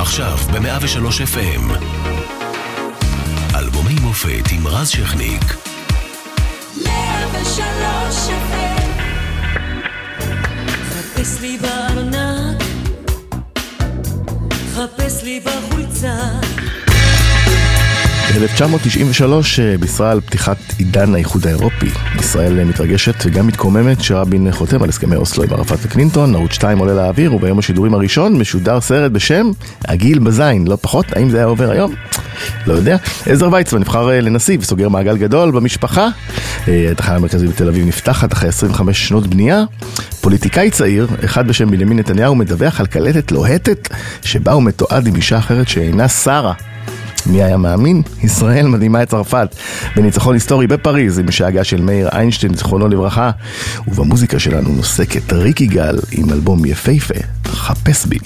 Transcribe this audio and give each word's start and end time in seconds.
עכשיו 0.00 0.36
ב-103 0.52 1.10
FM. 1.34 1.72
אלבומי 3.58 3.94
מופת 4.02 4.52
עם 4.52 4.66
רז 4.66 4.88
שכניק. 4.88 5.42
103 6.84 8.28
FM 8.28 8.88
חפש 10.90 11.40
לי 11.40 11.58
בארנק 11.58 12.62
חפש 14.74 15.22
לי 15.22 15.40
בחולצה 15.40 16.16
ב-1993 18.38 19.78
בישרה 19.80 20.10
על 20.10 20.20
פתיחת 20.20 20.56
עידן 20.78 21.14
האיחוד 21.14 21.46
האירופי. 21.46 21.86
ישראל 22.20 22.64
מתרגשת 22.64 23.14
וגם 23.26 23.46
מתקוממת 23.46 24.02
שרבין 24.02 24.52
חותם 24.52 24.82
על 24.82 24.88
הסכמי 24.88 25.16
אוסלו 25.16 25.44
עם 25.44 25.52
ערפאת 25.52 25.78
וקלינטון, 25.82 26.34
ערוץ 26.34 26.52
2 26.52 26.78
עולה 26.78 26.94
לאוויר 26.94 27.34
וביום 27.34 27.58
השידורים 27.58 27.94
הראשון 27.94 28.36
משודר 28.36 28.80
סרט 28.80 29.12
בשם 29.12 29.50
הגיל 29.84 30.18
בזין, 30.18 30.66
לא 30.66 30.78
פחות, 30.80 31.06
האם 31.16 31.30
זה 31.30 31.36
היה 31.36 31.46
עובר 31.46 31.70
היום? 31.70 31.94
לא 32.66 32.72
יודע. 32.72 32.96
עזר 33.26 33.48
ויצמן 33.52 33.80
נבחר 33.80 34.06
לנשיא 34.06 34.58
וסוגר 34.60 34.88
מעגל 34.88 35.16
גדול 35.16 35.50
במשפחה. 35.50 36.08
התחנה 36.66 37.16
המרכזית 37.16 37.50
בתל 37.50 37.68
אביב 37.68 37.86
נפתחת 37.86 38.32
אחרי 38.32 38.48
25 38.48 39.08
שנות 39.08 39.26
בנייה. 39.26 39.64
פוליטיקאי 40.20 40.70
צעיר, 40.70 41.06
אחד 41.24 41.48
בשם 41.48 41.70
בנימין 41.70 41.98
נתניהו, 41.98 42.34
מדווח 42.34 42.80
על 42.80 42.86
קלטת 42.86 43.32
לוהטת 43.32 43.88
שבה 44.22 44.52
הוא 44.52 44.62
מתועד 44.62 45.06
עם 45.06 45.16
אישה 45.16 45.38
אחרת 45.38 45.68
שאינה 45.68 46.08
שרה. 46.08 46.52
מי 47.28 47.42
היה 47.42 47.56
מאמין? 47.56 48.02
ישראל 48.22 48.66
מדהימה 48.66 49.02
את 49.02 49.08
צרפת 49.08 49.54
בניצחון 49.96 50.34
היסטורי 50.34 50.66
בפריז 50.66 51.18
עם 51.18 51.30
שאגה 51.30 51.64
של 51.64 51.80
מאיר 51.80 52.08
איינשטיין, 52.08 52.54
זכרונו 52.54 52.88
לברכה 52.88 53.30
ובמוזיקה 53.88 54.38
שלנו 54.38 54.68
נוסקת 54.68 55.32
ריקי 55.32 55.66
גל 55.66 55.98
עם 56.12 56.30
אלבום 56.30 56.64
יפהפה, 56.64 57.14
חפש 57.46 58.06
בי. 58.06 58.18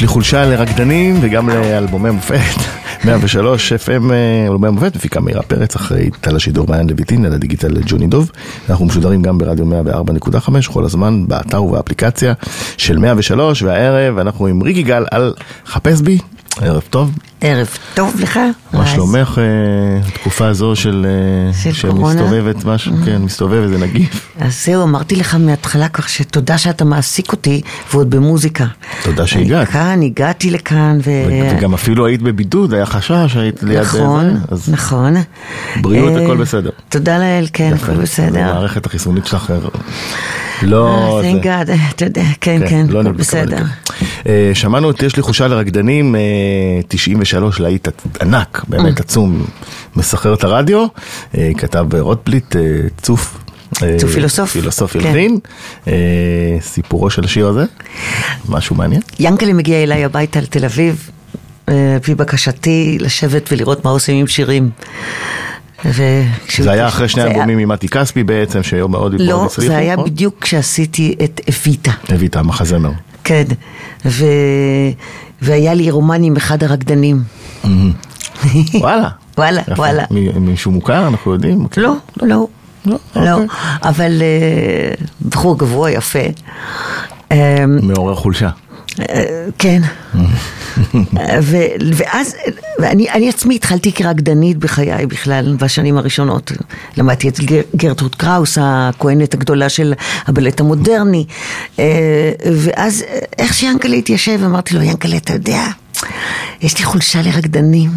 לי 0.00 0.06
חולשה 0.06 0.44
לרקדנים 0.44 1.16
וגם 1.20 1.48
לאלבומי 1.48 2.10
מופת. 2.10 2.60
103 3.04 3.72
FM 3.72 4.12
עולמי 4.48 4.68
המופת, 4.68 4.96
מפיקה 4.96 5.20
מאירה 5.20 5.42
פרץ, 5.42 5.76
אחראית 5.76 6.28
על 6.28 6.36
השידור 6.36 6.66
מעיין 6.68 6.90
לויטין, 6.90 7.24
על 7.24 7.32
הדיגיטל 7.32 7.80
ג'וני 7.86 8.06
דוב. 8.06 8.30
אנחנו 8.70 8.86
משודרים 8.86 9.22
גם 9.22 9.38
ברדיו 9.38 9.66
104.5 9.84 10.72
כל 10.72 10.84
הזמן, 10.84 11.24
באתר 11.28 11.62
ובאפליקציה 11.62 12.32
של 12.76 12.98
103, 12.98 13.62
והערב 13.62 14.18
אנחנו 14.18 14.46
עם 14.46 14.62
ריקי 14.62 14.82
גל 14.82 15.04
על 15.10 15.34
חפש 15.66 16.00
בי. 16.00 16.18
ערב 16.62 16.82
טוב. 16.90 17.10
ערב 17.40 17.68
טוב 17.94 18.20
לך. 18.20 18.40
מה. 18.72 18.86
שלומך 18.86 19.38
אה, 19.38 20.08
בתקופה 20.08 20.46
הזו 20.46 20.76
של... 20.76 21.06
אה, 21.08 21.72
של 21.72 21.90
קורונה? 21.90 22.18
שמסתובבת 22.18 22.64
משהו, 22.64 22.92
כן, 23.04 23.22
מסתובב 23.22 23.62
איזה 23.62 23.78
נגיף. 23.78 24.34
אז 24.40 24.64
זהו, 24.64 24.82
אמרתי 24.82 25.16
לך 25.16 25.34
מההתחלה 25.34 25.88
כך 25.88 26.08
שתודה 26.08 26.58
שאתה 26.58 26.84
מעסיק 26.84 27.32
אותי, 27.32 27.60
ועוד 27.92 28.10
במוזיקה. 28.10 28.66
תודה 29.02 29.26
שהגעת. 29.26 29.68
כאן, 29.68 30.02
הגעתי 30.02 30.50
לכאן, 30.50 30.98
ו... 31.04 31.10
וגם 31.56 31.74
אפילו 31.74 32.06
היית 32.06 32.22
בבידוד, 32.22 32.74
היה 32.74 32.86
חשש, 32.86 33.36
היית 33.36 33.62
ליד... 33.62 33.80
נכון, 33.80 34.34
זה, 34.34 34.40
אז 34.50 34.68
נכון. 34.72 35.14
בריאות, 35.80 36.16
אה, 36.16 36.24
הכל 36.24 36.36
בסדר. 36.36 36.70
תודה 36.88 37.18
לאל, 37.18 37.46
כן. 37.52 37.72
הכל 37.74 37.94
בסדר. 37.94 38.40
המערכת 38.40 38.86
החיסונית 38.86 39.26
שלך 39.26 39.50
אה, 39.50 39.56
לא... 40.62 41.20
תhank 41.22 41.42
זה- 41.44 41.62
God, 41.62 41.94
אתה 41.94 42.04
יודע, 42.04 42.22
כן, 42.40 42.60
כן, 42.68 42.86
לא 42.88 43.00
הכל 43.00 43.08
נדבקה 43.08 43.20
בסדר. 43.22 43.62
אה, 44.26 44.50
שמענו 44.54 44.90
את 44.90 45.02
יש 45.02 45.16
לי 45.16 45.22
חושה 45.22 45.48
לרקדנים, 45.48 46.16
אה, 46.16 46.20
93 46.88 47.60
להיט 47.60 47.88
ענק, 48.22 48.64
באמת 48.68 48.98
Mm. 48.98 49.00
עצום, 49.02 49.44
מסחרר 49.96 50.34
את 50.34 50.44
הרדיו, 50.44 50.86
אה, 51.38 51.50
כתב 51.58 51.86
רוטבליט, 51.98 52.56
אה, 52.56 52.60
צוף. 53.02 53.38
אה, 53.82 53.96
צוף 53.98 54.12
פילוסוף. 54.12 54.50
פילוסוף 54.52 54.92
כן. 54.92 55.06
הלחין, 55.06 55.38
אה, 55.88 55.92
סיפורו 56.60 57.10
של 57.10 57.24
השיר 57.24 57.48
הזה, 57.48 57.64
משהו 58.48 58.76
מעניין. 58.76 59.00
ינקלה 59.20 59.52
מגיע 59.52 59.82
אליי 59.82 60.04
הביתה 60.04 60.40
לתל 60.40 60.64
אביב, 60.64 61.10
אה, 61.68 61.92
על 61.94 62.00
פי 62.00 62.14
בקשתי 62.14 62.96
לשבת 63.00 63.48
ולראות 63.52 63.84
מה 63.84 63.90
עושים 63.90 64.16
עם 64.16 64.26
שירים. 64.26 64.70
וכשהוא- 65.84 66.64
זה 66.64 66.70
היה 66.70 66.88
אחרי 66.88 67.08
שני 67.08 67.22
זה 67.22 67.28
היה- 67.28 67.36
אלבומים 67.36 67.58
עם 67.58 67.68
מתי 67.68 67.88
כספי 67.88 68.24
בעצם, 68.24 68.62
שהיו 68.62 68.88
מאוד 68.88 69.12
מאוד 69.14 69.20
לא, 69.20 69.44
הצליחו, 69.46 69.72
זה 69.72 69.76
היה 69.78 69.92
נכון? 69.94 70.04
בדיוק 70.10 70.34
כשעשיתי 70.40 71.14
את 71.24 71.40
אביטה. 71.50 71.90
הביא 72.08 72.28
את 72.28 72.36
המחזמר. 72.36 72.90
כן, 73.24 73.44
ו... 74.06 74.24
והיה 75.42 75.74
לי 75.74 75.90
רומן 75.90 76.22
עם 76.22 76.36
אחד 76.36 76.64
הרקדנים. 76.64 77.22
וואלה. 78.74 79.08
וואלה. 79.38 79.62
וואלה. 79.76 80.04
מ- 80.10 80.46
מישהו 80.46 80.70
מוכר, 80.70 81.06
אנחנו 81.08 81.32
יודעים? 81.32 81.66
לא, 81.76 81.94
לא, 82.22 82.46
לא, 82.86 82.96
לא, 83.16 83.32
אוקיי. 83.32 83.46
אבל 83.82 84.22
אה, 84.22 84.94
בחור 85.28 85.58
גבוה, 85.58 85.90
יפה. 85.90 86.18
אה, 87.32 87.64
מעורר 87.82 88.14
חולשה. 88.14 88.48
כן. 89.58 89.82
ו- 91.42 91.56
ואז, 91.94 92.34
ואני 92.78 93.10
אני 93.10 93.28
עצמי 93.28 93.54
התחלתי 93.54 93.92
כרקדנית 93.92 94.56
בחיי 94.56 95.06
בכלל, 95.06 95.56
בשנים 95.60 95.96
הראשונות. 95.98 96.52
למדתי 96.96 97.28
את 97.28 97.40
גר- 97.40 97.60
גרטרוד 97.76 98.14
קראוס, 98.14 98.58
הכהנת 98.60 99.34
הגדולה 99.34 99.68
של 99.68 99.94
הבלט 100.26 100.60
המודרני. 100.60 101.26
אה, 101.78 101.84
ואז, 102.56 103.02
אה, 103.08 103.18
איך 103.38 103.54
שיאנקלה 103.54 103.96
התיישב, 103.96 104.40
אמרתי 104.44 104.74
לו, 104.74 104.82
יאנקלה, 104.82 105.16
אתה 105.16 105.32
יודע, 105.32 105.64
יש 106.62 106.78
לי 106.78 106.84
חולשה 106.84 107.22
לרקדנים. 107.22 107.90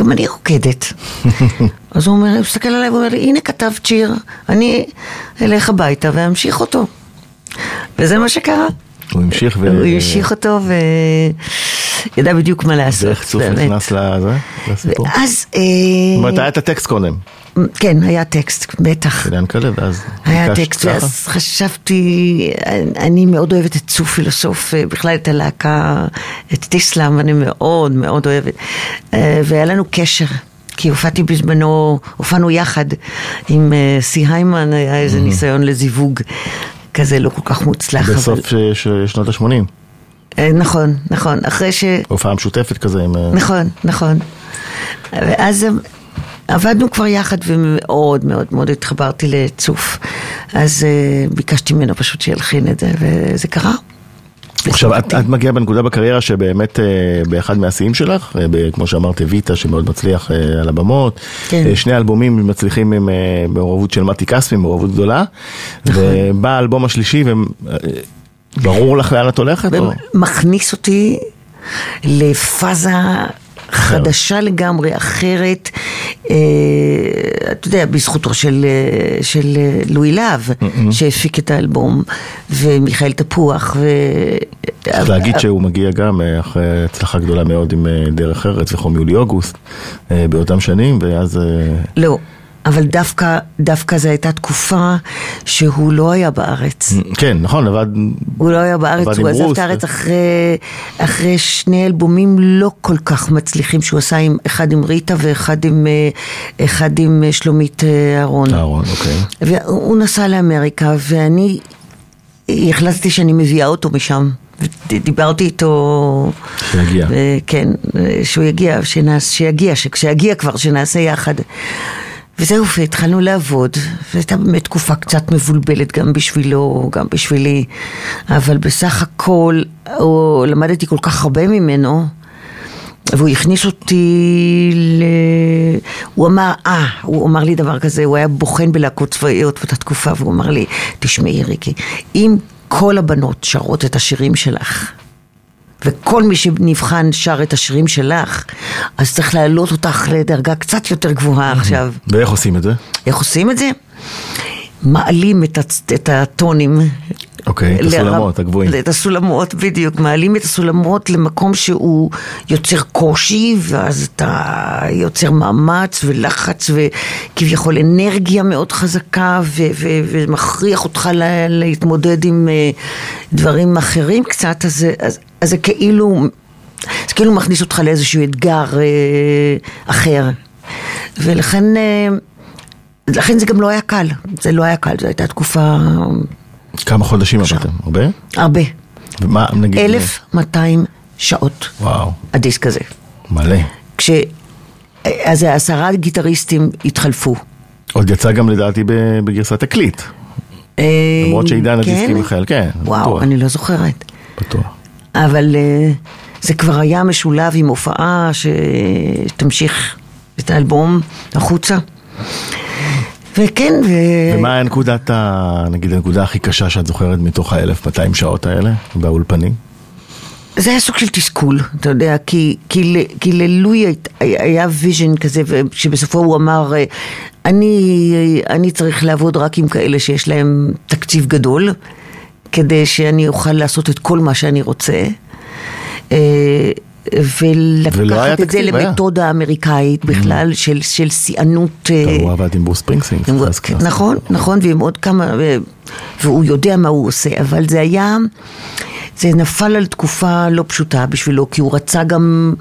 גם 0.00 0.12
אני 0.12 0.26
רוקדת. 0.28 0.92
אז 1.90 2.06
הוא 2.06 2.16
אומר, 2.16 2.30
הוא 2.30 2.40
מסתכל 2.40 2.68
עליי 2.68 2.90
ואומר 2.90 3.08
לי, 3.08 3.18
הנה 3.18 3.40
כתבת 3.40 3.86
שיר, 3.86 4.14
אני 4.48 4.86
אלך 5.42 5.68
הביתה 5.68 6.10
ואמשיך 6.14 6.60
אותו. 6.60 6.86
וזה 7.98 8.18
מה 8.18 8.28
שקרה. 8.28 8.66
הוא 9.12 9.22
המשיך 9.22 9.58
ו... 9.60 9.68
הוא 9.68 9.86
המשיך 9.86 10.30
אותו 10.30 10.60
וידע 12.16 12.34
בדיוק 12.34 12.64
מה 12.64 12.76
לעשות. 12.76 13.06
ואיך 13.06 13.24
צוף. 13.24 13.42
נכנס 13.42 13.90
לזה, 13.90 14.36
לסיפור? 14.68 15.06
ואז, 15.06 15.46
אה, 15.54 15.60
זאת 16.14 16.18
אומרת, 16.18 16.38
היה 16.38 16.48
את 16.48 16.58
הטקסט 16.58 16.86
קודם, 16.86 17.14
כן, 17.74 18.02
היה 18.02 18.24
טקסט, 18.24 18.74
בטח. 18.80 19.24
של 19.24 19.34
ינקלה, 19.34 19.70
ואז 19.76 20.02
היה 20.24 20.54
טקסט? 20.54 20.84
ואז 20.84 21.26
חשבתי, 21.26 22.52
אני 22.96 23.26
מאוד 23.26 23.52
אוהבת 23.52 23.76
את 23.76 23.82
צוף 23.86 24.14
פילוסוף, 24.14 24.74
אה, 24.74 24.86
בכלל 24.86 25.14
את 25.14 25.28
הלהקה, 25.28 26.06
את 26.52 26.64
טיסלאם, 26.64 27.20
אני 27.20 27.32
מאוד 27.32 27.92
מאוד 27.92 28.26
אוהבת. 28.26 28.54
אה, 29.14 29.40
והיה 29.44 29.64
לנו 29.64 29.84
קשר. 29.90 30.26
כי 30.80 30.88
הופעתי 30.88 31.22
בזמנו, 31.22 31.98
הופענו 32.16 32.50
יחד 32.50 32.84
עם 33.48 33.72
סי 34.00 34.26
היימן, 34.28 34.72
היה 34.72 34.96
איזה 35.00 35.20
ניסיון 35.20 35.62
לזיווג 35.62 36.20
כזה 36.94 37.18
לא 37.18 37.28
כל 37.28 37.42
כך 37.44 37.62
מוצלח. 37.62 38.08
אבל- 38.08 38.16
בסוף 38.18 38.46
ש- 38.46 38.54
ש- 38.72 38.88
שנות 39.06 39.28
ה-80, 39.28 39.44
אה, 40.38 40.52
נכון, 40.52 40.96
נכון, 41.10 41.38
אחרי 41.44 41.72
ש... 41.72 41.84
הופעה 42.08 42.34
משותפת 42.34 42.78
כזה 42.78 43.02
עם... 43.02 43.16
אה, 43.16 43.30
נכון, 43.32 43.68
נכון. 43.84 44.18
ואז 45.12 45.64
אה, 45.64 45.68
עבדנו 46.48 46.90
כבר 46.90 47.06
יחד 47.06 47.38
ומאוד 47.46 48.24
מאוד 48.24 48.46
מאוד 48.50 48.70
התחברתי 48.70 49.26
לצוף. 49.28 49.98
אז 50.52 50.84
אה, 50.84 51.26
ביקשתי 51.34 51.74
ממנו 51.74 51.94
פשוט 51.94 52.20
שילחין 52.20 52.68
את 52.68 52.80
זה, 52.80 52.90
וזה 53.00 53.48
קרה. 53.48 53.72
עכשיו, 54.66 54.98
את, 54.98 55.14
את 55.14 55.28
מגיעה 55.28 55.52
בנקודה 55.52 55.82
בקריירה 55.82 56.20
שבאמת 56.20 56.80
אה, 56.80 56.84
באחד 57.28 57.58
מהשיאים 57.58 57.94
שלך, 57.94 58.36
אה, 58.40 58.46
ב- 58.50 58.70
כמו 58.70 58.86
שאמרת, 58.86 59.22
ויטה 59.26 59.56
שמאוד 59.56 59.90
מצליח 59.90 60.30
אה, 60.30 60.36
על 60.60 60.68
הבמות, 60.68 61.20
כן. 61.48 61.64
אה, 61.66 61.76
שני 61.76 61.96
אלבומים 61.96 62.46
מצליחים 62.46 62.92
עם 62.92 63.08
אה, 63.08 63.14
מעורבות 63.48 63.90
של 63.90 64.02
מתי 64.02 64.26
כספי, 64.26 64.56
מעורבות 64.56 64.92
גדולה, 64.92 65.24
נכון. 65.86 66.02
ובא 66.06 66.48
האלבום 66.48 66.84
השלישי, 66.84 67.24
וברור 68.56 68.96
לך 68.98 69.12
לאן 69.12 69.28
את 69.28 69.38
הולכת? 69.38 69.70
מכניס 70.14 70.72
אותי 70.72 71.18
לפאזה 72.04 72.92
חדשה 73.70 74.40
לגמרי, 74.40 74.96
אחרת, 74.96 75.70
אה, 76.30 76.36
אתה 77.52 77.68
יודע, 77.68 77.86
בזכותו 77.86 78.34
של, 78.34 78.66
אה, 78.68 79.22
של 79.22 79.56
אה, 79.56 79.80
לואי 79.88 80.12
להב, 80.12 80.40
שהפיק 80.90 81.38
את 81.38 81.50
האלבום, 81.50 82.02
ומיכאל 82.50 83.12
תפוח, 83.12 83.76
ו... 83.80 83.88
צריך 84.82 85.08
להגיד 85.08 85.38
שהוא 85.38 85.62
מגיע 85.62 85.90
גם 85.90 86.20
אה, 86.20 86.40
אחרי 86.40 86.84
הצלחה 86.84 87.18
גדולה 87.18 87.44
מאוד 87.44 87.72
עם 87.72 87.86
דרך 88.12 88.46
ארץ 88.46 88.72
וחום 88.72 88.96
יולי-אוגוסט 88.96 89.58
אה, 90.10 90.26
באותם 90.30 90.60
שנים, 90.60 90.98
ואז... 91.02 91.40
לא, 91.96 92.18
אבל 92.68 92.82
דווקא, 92.82 93.38
דווקא 93.60 93.98
זו 93.98 94.08
הייתה 94.08 94.32
תקופה 94.32 94.94
שהוא 95.44 95.92
לא 95.92 96.10
היה 96.10 96.30
בארץ. 96.30 96.92
כן, 97.14 97.36
נכון, 97.40 97.66
עבד... 97.66 97.86
הוא 98.36 98.50
לא 98.50 98.56
היה 98.56 98.78
בארץ, 98.78 99.18
הוא 99.18 99.28
עזב 99.28 99.50
את 99.52 99.58
הארץ 99.58 99.84
אחרי, 99.84 100.12
אחרי 100.98 101.38
שני 101.38 101.86
אלבומים 101.86 102.36
לא 102.38 102.70
כל 102.80 102.96
כך 103.04 103.30
מצליחים 103.30 103.82
שהוא 103.82 103.98
עשה, 103.98 104.16
עם, 104.16 104.36
אחד 104.46 104.72
עם 104.72 104.84
ריטה 104.84 105.14
ואחד 105.18 105.64
עם, 105.64 105.86
אה, 105.86 106.64
אחד 106.64 106.98
עם 106.98 107.24
אה, 107.26 107.32
שלומית 107.32 107.84
אה, 107.84 108.20
אהרון. 108.20 108.54
אהרון, 108.54 108.84
אוקיי. 108.90 109.16
והוא 109.40 109.96
נסע 109.96 110.28
לאמריקה, 110.28 110.94
ואני 110.98 111.58
החלטתי 112.48 113.10
שאני 113.10 113.32
מביאה 113.32 113.66
אותו 113.66 113.90
משם. 113.90 114.30
דיברתי 114.88 115.44
איתו... 115.44 116.32
שיגיע. 116.70 117.06
כן, 117.46 117.68
שהוא 118.22 118.44
יגיע, 118.44 118.82
שנעש, 118.82 119.24
שיגיע, 119.24 119.76
שכשיגיע 119.76 120.34
כבר, 120.34 120.56
שנעשה 120.56 120.98
יחד. 120.98 121.34
וזהו, 122.38 122.64
והתחלנו 122.78 123.20
לעבוד, 123.20 123.76
זו 124.12 124.18
הייתה 124.18 124.36
באמת 124.36 124.64
תקופה 124.64 124.94
קצת 124.94 125.32
מבולבלת 125.32 125.98
גם 125.98 126.12
בשבילו, 126.12 126.90
גם 126.92 127.06
בשבילי, 127.10 127.64
אבל 128.28 128.56
בסך 128.56 129.02
הכל, 129.02 129.62
הוא, 129.98 130.46
למדתי 130.46 130.86
כל 130.86 130.96
כך 131.02 131.24
הרבה 131.24 131.48
ממנו, 131.48 132.06
והוא 133.12 133.28
הכניס 133.28 133.66
אותי 133.66 134.70
ל... 134.74 135.02
הוא 136.14 136.26
אמר, 136.26 136.52
אה, 136.66 136.86
הוא 137.02 137.26
אמר 137.26 137.44
לי 137.44 137.54
דבר 137.54 137.78
כזה, 137.78 138.04
הוא 138.04 138.16
היה 138.16 138.28
בוחן 138.28 138.72
בלהקות 138.72 139.10
צבאיות 139.10 139.58
באותה 139.58 139.76
תקופה, 139.76 140.10
והוא 140.16 140.32
אמר 140.32 140.50
לי, 140.50 140.66
תשמעי 140.98 141.42
ריקי, 141.42 141.72
אם 142.14 142.36
כל 142.68 142.98
הבנות 142.98 143.44
שרות 143.44 143.84
את 143.84 143.96
השירים 143.96 144.34
שלך, 144.34 144.90
וכל 145.84 146.22
מי 146.22 146.36
שנבחן 146.36 147.12
שר 147.12 147.42
את 147.42 147.52
השירים 147.52 147.86
שלך, 147.86 148.44
אז 148.96 149.14
צריך 149.14 149.34
להעלות 149.34 149.72
אותך 149.72 150.08
לדרגה 150.12 150.54
קצת 150.54 150.90
יותר 150.90 151.12
גבוהה 151.12 151.52
עכשיו. 151.52 151.92
ואיך 152.08 152.28
עושים 152.28 152.56
את 152.56 152.62
זה? 152.62 152.72
איך 153.06 153.16
עושים 153.16 153.50
את 153.50 153.58
זה? 153.58 153.70
מעלים 154.82 155.44
את, 155.44 156.08
הטונים. 156.08 156.80
אוקיי, 157.48 157.74
את 157.74 157.80
לרב- 157.80 157.94
הסולמות 157.94 158.38
הגבוהים. 158.38 158.70
את 158.78 158.88
הסולמות, 158.88 159.54
בדיוק. 159.54 160.00
מעלים 160.00 160.36
את 160.36 160.44
הסולמות 160.44 161.10
למקום 161.10 161.54
שהוא 161.54 162.10
יוצר 162.50 162.80
קושי, 162.92 163.56
ואז 163.60 164.08
אתה 164.16 164.42
יוצר 164.90 165.30
מאמץ 165.30 166.00
ולחץ 166.04 166.70
וכביכול 166.74 167.78
אנרגיה 167.78 168.42
מאוד 168.42 168.72
חזקה, 168.72 169.40
ו- 169.44 169.62
ו- 169.74 170.00
ומכריח 170.10 170.84
אותך 170.84 171.08
ל- 171.12 171.22
להתמודד 171.48 172.24
עם 172.24 172.48
אה, 172.48 172.70
דברים 173.32 173.76
אחרים 173.76 174.24
קצת, 174.24 174.64
אז, 174.64 174.86
אז, 175.02 175.18
אז 175.40 175.50
זה 175.50 175.56
כאילו... 175.58 176.26
זה 177.08 177.14
כאילו 177.14 177.32
מכניס 177.32 177.60
אותך 177.60 177.80
לאיזשהו 177.84 178.24
אתגר 178.24 178.64
אה, 178.78 179.56
אחר. 179.86 180.30
ולכן 181.18 181.76
אה, 181.76 182.08
לכן 183.08 183.38
זה 183.38 183.46
גם 183.46 183.60
לא 183.60 183.68
היה 183.68 183.80
קל, 183.80 184.06
זה 184.42 184.52
לא 184.52 184.62
היה 184.62 184.76
קל, 184.76 184.94
זו 185.00 185.06
הייתה 185.06 185.26
תקופה 185.26 185.76
כמה 186.76 187.04
חודשים 187.04 187.40
עבדתם? 187.40 187.68
הרבה? 187.84 188.00
הרבה. 188.36 188.60
ומה, 189.20 189.46
נגיד... 189.52 189.80
1,200 189.80 190.84
שעות, 191.18 191.68
וואו, 191.80 192.12
הדיסק 192.32 192.66
הזה. 192.66 192.80
מלא. 193.30 193.56
כש... 193.98 194.10
אז 195.24 195.42
העשרה 195.42 195.92
גיטריסטים 195.92 196.70
התחלפו. 196.84 197.34
עוד 197.92 198.10
יצא 198.10 198.32
גם 198.32 198.48
לדעתי 198.48 198.84
בגרסת 199.24 199.60
תקליט. 199.60 200.02
אה, 200.78 200.84
למרות 201.26 201.48
שעידן 201.48 201.82
כן? 201.82 201.90
הדיסקים 201.90 202.20
החל, 202.20 202.44
כן, 202.46 202.68
וואו. 202.84 203.20
אני 203.20 203.36
לא 203.36 203.48
זוכרת. 203.48 204.04
בטוח. 204.40 204.66
אבל 205.14 205.56
אה, 205.56 205.92
זה 206.42 206.54
כבר 206.54 206.78
היה 206.78 207.04
משולב 207.04 207.52
עם 207.54 207.68
הופעה 207.68 208.30
שתמשיך 208.32 209.96
את 210.38 210.50
האלבום 210.50 211.00
החוצה. 211.34 211.78
וכן, 213.38 213.72
ו... 213.84 213.88
ומה 214.38 214.62
נקודת 214.62 215.10
ה... 215.10 215.64
נגיד 215.70 215.92
הנקודה 215.92 216.22
הכי 216.22 216.38
קשה 216.38 216.70
שאת 216.70 216.86
זוכרת 216.86 217.18
מתוך 217.18 217.52
ה-1200 217.52 218.14
שעות 218.14 218.46
האלה 218.46 218.72
באולפנים? 218.94 219.52
זה 220.56 220.70
היה 220.70 220.80
סוג 220.80 220.98
של 220.98 221.08
תסכול, 221.08 221.60
אתה 221.80 221.88
יודע, 221.88 222.16
כי, 222.26 222.56
כי, 222.68 223.06
כי 223.20 223.32
ללואי 223.32 223.94
היה 224.20 224.66
vision 224.70 225.16
כזה, 225.16 225.42
שבסופו 225.72 226.18
הוא 226.18 226.36
אמר, 226.36 226.74
אה, 226.74 226.84
אני, 227.44 228.42
אני 228.50 228.70
צריך 228.70 229.04
לעבוד 229.04 229.36
רק 229.36 229.58
עם 229.58 229.68
כאלה 229.68 229.98
שיש 229.98 230.28
להם 230.28 230.72
תקציב 230.86 231.26
גדול, 231.26 231.70
כדי 232.52 232.86
שאני 232.86 233.28
אוכל 233.28 233.52
לעשות 233.52 233.90
את 233.90 233.98
כל 233.98 234.18
מה 234.18 234.34
שאני 234.34 234.62
רוצה. 234.62 235.04
אה, 237.14 237.20
ולקחת 237.96 238.40
את 238.40 238.50
זה. 238.50 238.62
למתודה 238.62 239.30
אמריקאית 239.30 240.04
בכלל, 240.04 240.54
של, 240.54 240.82
של 240.82 241.10
שיאנות. 241.10 241.90
אה, 241.90 242.16
הוא 242.20 242.32
עבד 242.32 242.54
עם 242.54 242.64
ברוס 242.64 242.82
קלאס. 243.58 243.82
נכון, 243.82 244.16
נכון, 244.30 244.58
ועם 244.62 244.78
עוד 244.78 244.96
כמה, 244.96 245.34
ו- 245.38 245.56
והוא 246.24 246.44
יודע 246.44 246.76
מה 246.76 246.88
הוא 246.88 247.06
עושה, 247.06 247.30
אבל 247.40 247.68
זה 247.68 247.80
היה, 247.80 248.16
זה 249.20 249.28
נפל 249.28 249.76
על 249.76 249.86
תקופה 249.86 250.48
לא 250.48 250.64
פשוטה 250.66 251.06
בשבילו, 251.06 251.50
כי 251.50 251.60
הוא 251.60 251.74
רצה 251.74 252.04
גם, 252.04 252.54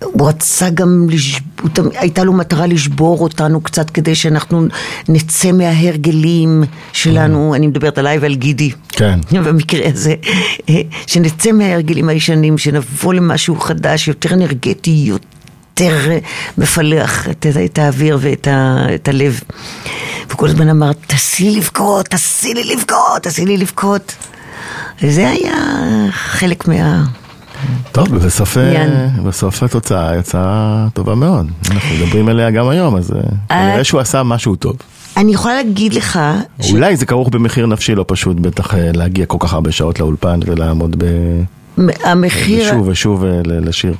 הוא 0.00 0.28
רצה 0.28 0.70
גם, 0.70 1.06
לש... 1.10 1.40
הוא 1.62 1.70
תמ- 1.70 1.96
הייתה 1.98 2.24
לו 2.24 2.32
מטרה 2.32 2.66
לשבור 2.66 3.20
אותנו 3.20 3.60
קצת 3.60 3.90
כדי 3.90 4.14
שאנחנו 4.14 4.66
נצא 5.08 5.52
מההרגלים 5.52 6.64
שלנו, 6.92 7.54
אני 7.54 7.66
מדברת 7.66 7.98
עליי 7.98 8.18
ועל 8.18 8.34
גידי. 8.34 8.70
כן. 8.88 9.18
במקרה 9.46 9.88
הזה, 9.88 10.14
שנצא 11.06 11.52
מההרגלים 11.52 12.08
הישנים, 12.08 12.58
שנבוא 12.58 13.14
למשהו 13.14 13.60
חדש, 13.60 14.08
יותר 14.08 14.34
אנרגטי, 14.34 15.04
יותר 15.06 16.08
מפלח 16.58 17.28
את, 17.30 17.46
את 17.64 17.78
האוויר 17.78 18.18
ואת 18.20 18.48
ה, 18.48 18.86
את 18.94 19.08
הלב. 19.08 19.40
וכל 20.30 20.48
הזמן 20.48 20.68
אמר, 20.68 20.92
תעשי 20.92 21.50
לי 21.50 21.56
לבכות, 21.56 22.06
תעשי 22.06 22.54
לי 22.54 22.64
לבכות, 22.74 23.22
תעשי 23.22 23.44
לי 23.44 23.56
לבכות. 23.56 24.14
וזה 25.02 25.30
היה 25.30 25.54
חלק 26.10 26.68
מה... 26.68 27.04
טוב, 27.92 28.16
בסוף, 28.16 28.58
אה. 28.58 29.08
בסוף 29.24 29.62
התוצאה 29.62 30.16
יצאה 30.16 30.86
טובה 30.94 31.14
מאוד. 31.14 31.46
אנחנו 31.70 31.94
מדברים 31.94 32.28
עליה 32.28 32.50
גם 32.50 32.68
היום, 32.68 32.96
אז 32.96 33.12
אה, 33.12 33.20
כנראה 33.48 33.84
שהוא 33.84 34.00
עשה 34.00 34.22
משהו 34.22 34.56
טוב. 34.56 34.76
אני 35.16 35.32
יכולה 35.32 35.54
להגיד 35.54 35.94
לך, 35.94 36.20
ש... 36.60 36.72
אולי 36.72 36.96
זה 36.96 37.06
כרוך 37.06 37.28
במחיר 37.28 37.66
נפשי 37.66 37.94
לא 37.94 38.04
פשוט, 38.08 38.36
בטח 38.36 38.74
אה, 38.74 38.90
להגיע 38.94 39.26
כל 39.26 39.36
כך 39.40 39.54
הרבה 39.54 39.72
שעות 39.72 40.00
לאולפן 40.00 40.40
ולעמוד 40.46 40.96
ב... 40.98 41.04
המחיר... 42.04 42.70
שוב 42.70 42.88
ושוב 42.88 43.24
אה, 43.24 43.40
לשיר. 43.44 43.94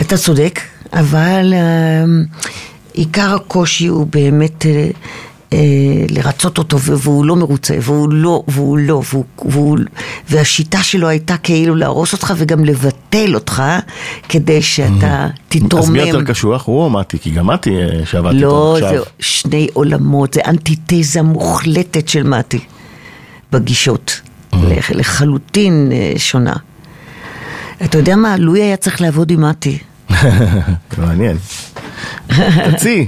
אתה 0.00 0.16
צודק, 0.16 0.60
אבל 0.92 1.54
אה, 1.54 2.04
עיקר 2.92 3.34
הקושי 3.34 3.86
הוא 3.86 4.06
באמת 4.06 4.66
אה, 4.66 4.70
אה, 4.72 4.90
לרצות 6.10 6.58
אותו, 6.58 6.78
והוא 6.80 7.24
לא 7.24 7.36
מרוצה, 7.36 7.74
והוא 7.80 8.08
לא, 8.12 8.42
והוא 8.48 8.78
לא, 8.78 9.02
והוא, 9.12 9.24
והוא, 9.44 9.78
והשיטה 10.30 10.82
שלו 10.82 11.08
הייתה 11.08 11.36
כאילו 11.36 11.74
להרוס 11.74 12.12
אותך 12.12 12.34
וגם 12.36 12.64
לבטל 12.64 13.34
אותך, 13.34 13.62
כדי 14.28 14.62
שאתה 14.62 15.26
תתרומם. 15.48 15.84
אז 15.84 15.90
מי 15.90 15.98
יותר 15.98 16.22
קשוח? 16.24 16.64
הוא 16.66 16.82
או 16.82 16.90
מתי? 16.90 17.18
כי 17.18 17.30
גם 17.30 17.46
מתי 17.46 17.70
אה, 17.76 18.06
שעבדתי 18.06 18.38
לא, 18.38 18.76
איתו 18.76 18.88
זה 18.88 19.00
עכשיו. 19.00 19.12
שני 19.20 19.68
עולמות, 19.72 20.34
זה 20.34 20.40
אנטיתזה 20.46 21.22
מוחלטת 21.22 22.08
של 22.08 22.22
מתי 22.22 22.58
בגישות, 23.52 24.20
לח- 24.52 24.90
לחלוטין 24.90 25.88
אה, 25.92 26.12
שונה. 26.16 26.52
אתה 27.84 27.98
יודע 27.98 28.16
מה, 28.16 28.36
לואי 28.36 28.62
היה 28.62 28.76
צריך 28.76 29.00
לעבוד 29.00 29.30
עם 29.30 29.40
מתי. 29.44 29.78
מעניין. 30.98 31.36
תציעי. 32.76 33.06